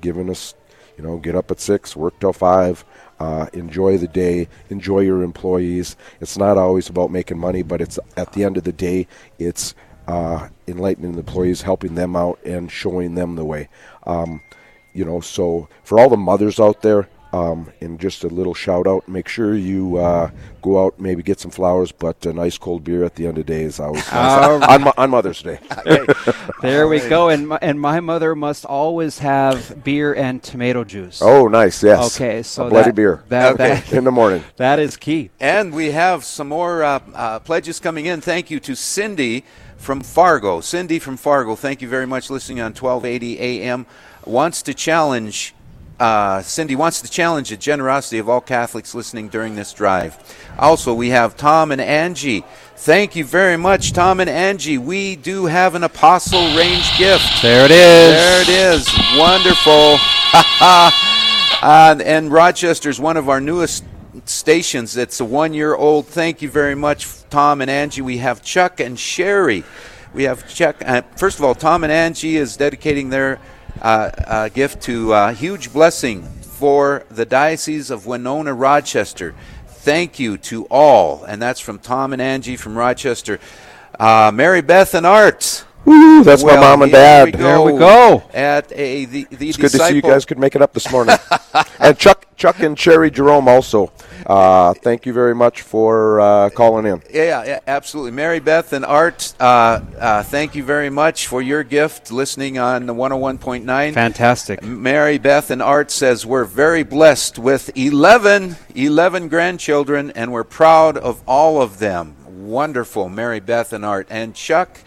[0.00, 0.54] giving us,
[0.96, 2.84] you know, get up at six, work till five,
[3.22, 5.94] uh, enjoy the day, enjoy your employees.
[6.20, 9.06] It's not always about making money, but it's at the end of the day,
[9.38, 9.76] it's
[10.08, 13.68] uh, enlightening the employees, helping them out, and showing them the way.
[14.08, 14.40] Um,
[14.92, 18.86] you know, so for all the mothers out there, um, and just a little shout
[18.86, 20.30] out, make sure you uh,
[20.60, 23.46] go out, maybe get some flowers, but a nice cold beer at the end of
[23.46, 24.62] the day is always nice.
[24.68, 25.58] on, on Mother's Day.
[26.62, 27.28] There we go.
[27.28, 31.20] And my, and my mother must always have beer and tomato juice.
[31.20, 32.14] Oh, nice, yes.
[32.14, 33.74] Okay, so a bloody that- beer that- Okay.
[33.74, 34.44] that- in the morning.
[34.58, 35.30] that is key.
[35.40, 38.20] And we have some more uh, uh, pledges coming in.
[38.20, 39.44] Thank you to Cindy
[39.76, 40.60] from Fargo.
[40.60, 42.30] Cindy from Fargo, thank you very much.
[42.30, 43.84] Listening on 1280 AM,
[44.24, 45.54] wants to challenge.
[46.02, 50.18] Uh, Cindy wants to challenge the generosity of all Catholics listening during this drive.
[50.58, 52.44] Also, we have Tom and Angie.
[52.74, 54.78] Thank you very much, Tom and Angie.
[54.78, 57.40] We do have an apostle range gift.
[57.40, 57.76] There it is.
[57.78, 58.88] There it is.
[59.16, 59.98] Wonderful.
[60.60, 60.90] uh,
[62.04, 62.32] and
[62.84, 63.84] is one of our newest
[64.24, 64.96] stations.
[64.96, 66.08] It's a one year old.
[66.08, 68.02] Thank you very much, Tom and Angie.
[68.02, 69.62] We have Chuck and Sherry.
[70.12, 70.82] We have Chuck.
[70.84, 73.38] Uh, first of all, Tom and Angie is dedicating their
[73.82, 79.34] uh, gift to uh, huge blessing for the Diocese of Winona Rochester.
[79.66, 81.24] thank you to all.
[81.24, 83.40] And that's from Tom and Angie from Rochester.
[83.98, 85.64] Uh, Mary Beth and Art.
[85.84, 87.26] Woo, that's my mom and dad.
[87.26, 88.22] we There we go.
[88.32, 90.90] At a the, the It's good to see you guys could make it up this
[90.92, 91.16] morning.
[91.80, 93.92] and Chuck, Chuck and Sherry Jerome also.
[94.24, 97.02] Uh, thank you very much for uh, calling in.
[97.10, 98.12] Yeah, yeah, absolutely.
[98.12, 102.86] Mary Beth and Art, uh, uh, thank you very much for your gift listening on
[102.86, 103.94] the 101.9.
[103.94, 104.62] Fantastic.
[104.62, 110.96] Mary Beth and Art says, We're very blessed with 11, 11 grandchildren, and we're proud
[110.96, 112.16] of all of them.
[112.26, 114.06] Wonderful, Mary Beth and Art.
[114.08, 114.78] And Chuck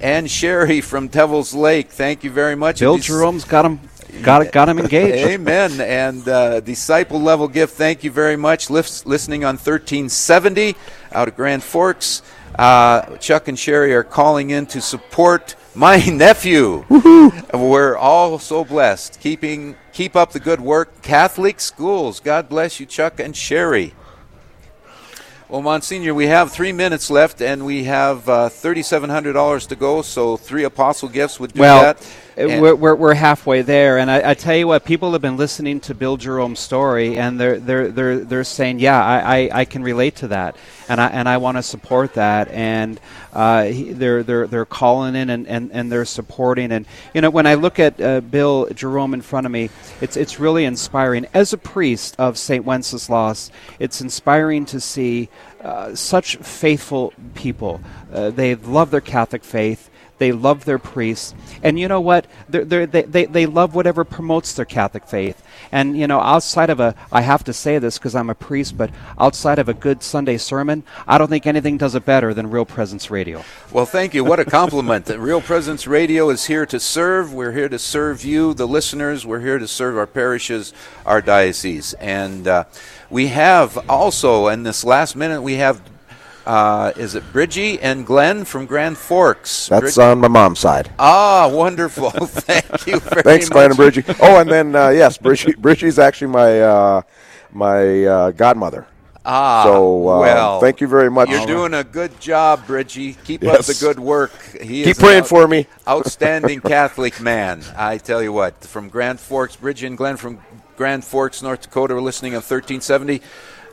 [0.00, 2.80] and Sherry from Devil's Lake, thank you very much.
[2.80, 3.80] Bill Jerome's got him,
[4.22, 5.26] got got him engaged.
[5.28, 5.80] Amen.
[5.80, 8.70] And uh, disciple level gift, thank you very much.
[8.70, 10.76] Lis- listening on 1370
[11.12, 12.22] out of Grand Forks.
[12.58, 16.84] Uh, Chuck and Sherry are calling in to support my nephew.
[17.52, 19.20] We're all so blessed.
[19.20, 21.02] Keeping keep up the good work.
[21.02, 22.20] Catholic schools.
[22.20, 23.94] God bless you, Chuck and Sherry.
[25.46, 29.76] Well, Monsignor, we have three minutes left, and we have uh, thirty-seven hundred dollars to
[29.76, 30.00] go.
[30.00, 31.98] So three apostle gifts would do well, that.
[32.38, 35.36] uh, we're, we're, we're halfway there, and I, I tell you what, people have been
[35.36, 39.64] listening to Bill Jerome's story, and they're they're they're they're saying, yeah, I, I, I
[39.66, 40.56] can relate to that,
[40.88, 43.00] and I and I want to support that, and
[43.32, 47.30] uh, he, they're they're they're calling in and, and, and they're supporting, and you know
[47.30, 49.70] when I look at uh, Bill Jerome in front of me,
[50.00, 51.26] it's it's really inspiring.
[51.34, 55.28] As a priest of Saint Wenceslas, it's inspiring to see
[55.62, 57.80] uh, such faithful people.
[58.12, 59.90] Uh, they love their Catholic faith.
[60.18, 61.34] They love their priests.
[61.62, 62.26] And you know what?
[62.48, 65.42] They're, they're, they they, they love whatever promotes their Catholic faith.
[65.72, 68.76] And, you know, outside of a, I have to say this because I'm a priest,
[68.76, 72.50] but outside of a good Sunday sermon, I don't think anything does it better than
[72.50, 73.44] Real Presence Radio.
[73.72, 74.24] Well, thank you.
[74.24, 75.08] What a compliment.
[75.18, 77.32] Real Presence Radio is here to serve.
[77.32, 79.26] We're here to serve you, the listeners.
[79.26, 80.72] We're here to serve our parishes,
[81.04, 81.94] our diocese.
[81.94, 82.64] And uh,
[83.10, 85.80] we have also, in this last minute, we have,
[86.46, 89.68] uh, is it Bridgie and Glenn from Grand Forks?
[89.68, 90.90] That's Brid- on my mom's side.
[90.98, 92.10] Ah, wonderful.
[92.10, 93.52] thank you very Thanks, much.
[93.52, 94.04] Glenn and Bridgie.
[94.20, 97.02] Oh, and then uh, yes, Bridgie, Bridgie's actually my uh,
[97.52, 98.86] my uh, godmother.
[99.26, 101.30] Ah, so uh, well, thank you very much.
[101.30, 103.14] You're doing a good job, Bridgie.
[103.24, 104.32] Keep up the good work.
[104.60, 105.66] He Keep praying an for me.
[105.88, 107.62] Outstanding Catholic man.
[107.74, 110.40] I tell you what, from Grand Forks, Bridgie and Glenn from
[110.76, 113.22] Grand Forks, North Dakota, are listening on 1370.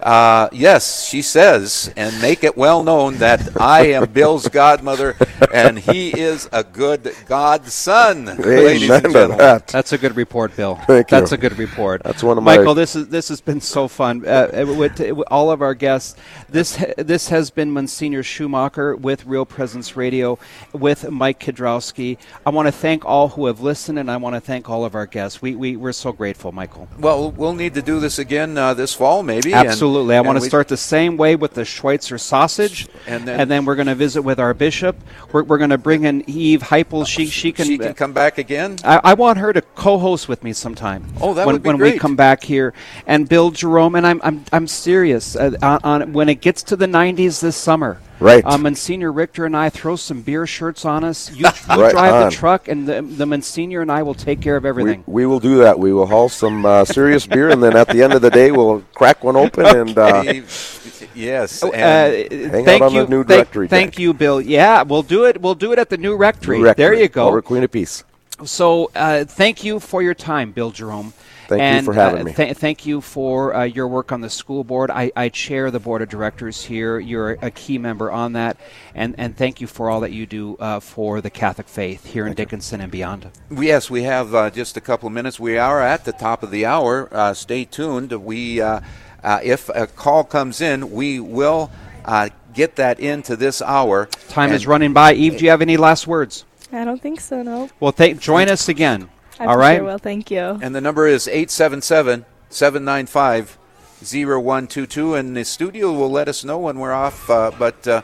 [0.01, 5.15] Uh, yes, she says, and make it well known that I am Bill's godmother,
[5.53, 9.67] and he is a good godson, ladies and Amen to that.
[9.67, 10.75] That's a good report, Bill.
[10.75, 11.17] Thank you.
[11.19, 12.01] That's a good report.
[12.03, 12.73] That's one of my- Michael.
[12.73, 16.15] This is this has been so fun uh, with, with all of our guests.
[16.49, 20.39] This this has been Monsignor Schumacher with Real Presence Radio
[20.73, 22.17] with Mike Kidrowski.
[22.45, 24.95] I want to thank all who have listened, and I want to thank all of
[24.95, 25.41] our guests.
[25.41, 26.87] We we we're so grateful, Michael.
[26.99, 29.53] Well, we'll need to do this again uh, this fall, maybe.
[29.53, 30.15] and- Absolutely.
[30.15, 33.65] I and want to we- start the same way with the Schweitzer sausage, And then-
[33.65, 34.95] we're going to visit with our bishop.
[35.31, 37.05] We're, we're going to bring in Eve Heipel.
[37.05, 38.77] She she can She can come back again.
[38.83, 41.05] I, I want her to co-host with me sometime.
[41.21, 42.73] Oh, that when, would be when we come back here
[43.05, 43.95] and Bill Jerome.
[43.95, 45.35] And I'm I'm I'm serious.
[45.35, 47.99] Uh, on, on when it gets to the 90s this summer.
[48.21, 48.45] Right.
[48.45, 51.31] Um, Monsignor Richter and I throw some beer shirts on us.
[51.31, 52.29] You, you Right drive on.
[52.29, 55.03] the truck, and the, the Monsignor and I will take care of everything.
[55.07, 55.79] we will do that.
[55.79, 58.51] We will haul some uh, serious beer, and then at the end of the day,
[58.51, 60.43] we'll crack one open and uh, Okay.
[61.15, 61.63] yes.
[61.63, 63.67] Uh, hang thank out on you, the new thank, directory.
[63.67, 64.39] thank you, Bill.
[64.39, 65.41] Yeah, we'll do it.
[65.41, 66.59] We'll do it at the new rectory.
[66.59, 67.27] New rectory, There you go.
[67.27, 68.03] Over Queen of Peace.
[68.45, 71.13] So, uh, thank you for your time, Bill Jerome.
[71.57, 72.33] Thank you and, for having uh, me.
[72.33, 74.89] th- thank you for uh, your work on the school board.
[74.89, 76.97] I, I chair the board of directors here.
[76.97, 78.55] You're a key member on that,
[78.95, 82.25] and and thank you for all that you do uh, for the Catholic faith here
[82.25, 83.29] in Dickinson and beyond.
[83.51, 85.41] Yes, we have uh, just a couple of minutes.
[85.41, 87.09] We are at the top of the hour.
[87.11, 88.13] Uh, stay tuned.
[88.13, 88.79] We, uh,
[89.21, 91.69] uh, if a call comes in, we will
[92.05, 94.05] uh, get that into this hour.
[94.29, 95.13] Time is running by.
[95.13, 96.45] Eve, do you have any last words?
[96.71, 97.43] I don't think so.
[97.43, 97.69] No.
[97.81, 99.09] Well, th- join us again.
[99.47, 99.75] All.
[99.77, 99.97] Sure will.
[99.97, 100.59] Thank you.
[100.61, 103.57] And the number is 877 795
[104.01, 105.15] 0122.
[105.15, 107.29] And the studio will let us know when we're off.
[107.29, 108.01] Uh, but uh,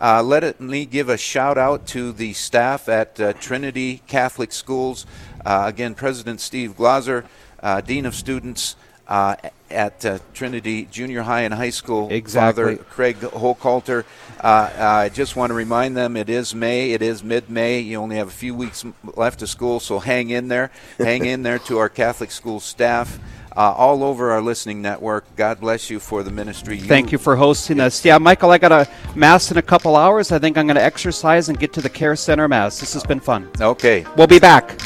[0.00, 4.50] uh, let it, me give a shout out to the staff at uh, Trinity Catholic
[4.50, 5.04] Schools.
[5.44, 7.24] Uh, again, President Steve Glauser,
[7.62, 8.76] uh, Dean of Students.
[9.10, 9.34] Uh,
[9.70, 12.76] at uh, Trinity Junior High and High School, Exactly.
[12.76, 14.04] Father Craig Hochhalter.
[14.38, 17.80] Uh, uh, I just want to remind them it is May, it is mid May.
[17.80, 18.84] You only have a few weeks
[19.16, 20.70] left of school, so hang in there.
[20.98, 23.18] hang in there to our Catholic school staff.
[23.56, 25.24] Uh, all over our listening network.
[25.34, 26.78] God bless you for the ministry.
[26.78, 28.04] Thank you for hosting us.
[28.04, 30.30] Yeah, Michael, I got a mass in a couple hours.
[30.30, 32.78] I think I'm going to exercise and get to the care center mass.
[32.78, 33.50] This has been fun.
[33.60, 34.06] Okay.
[34.16, 34.78] We'll be back.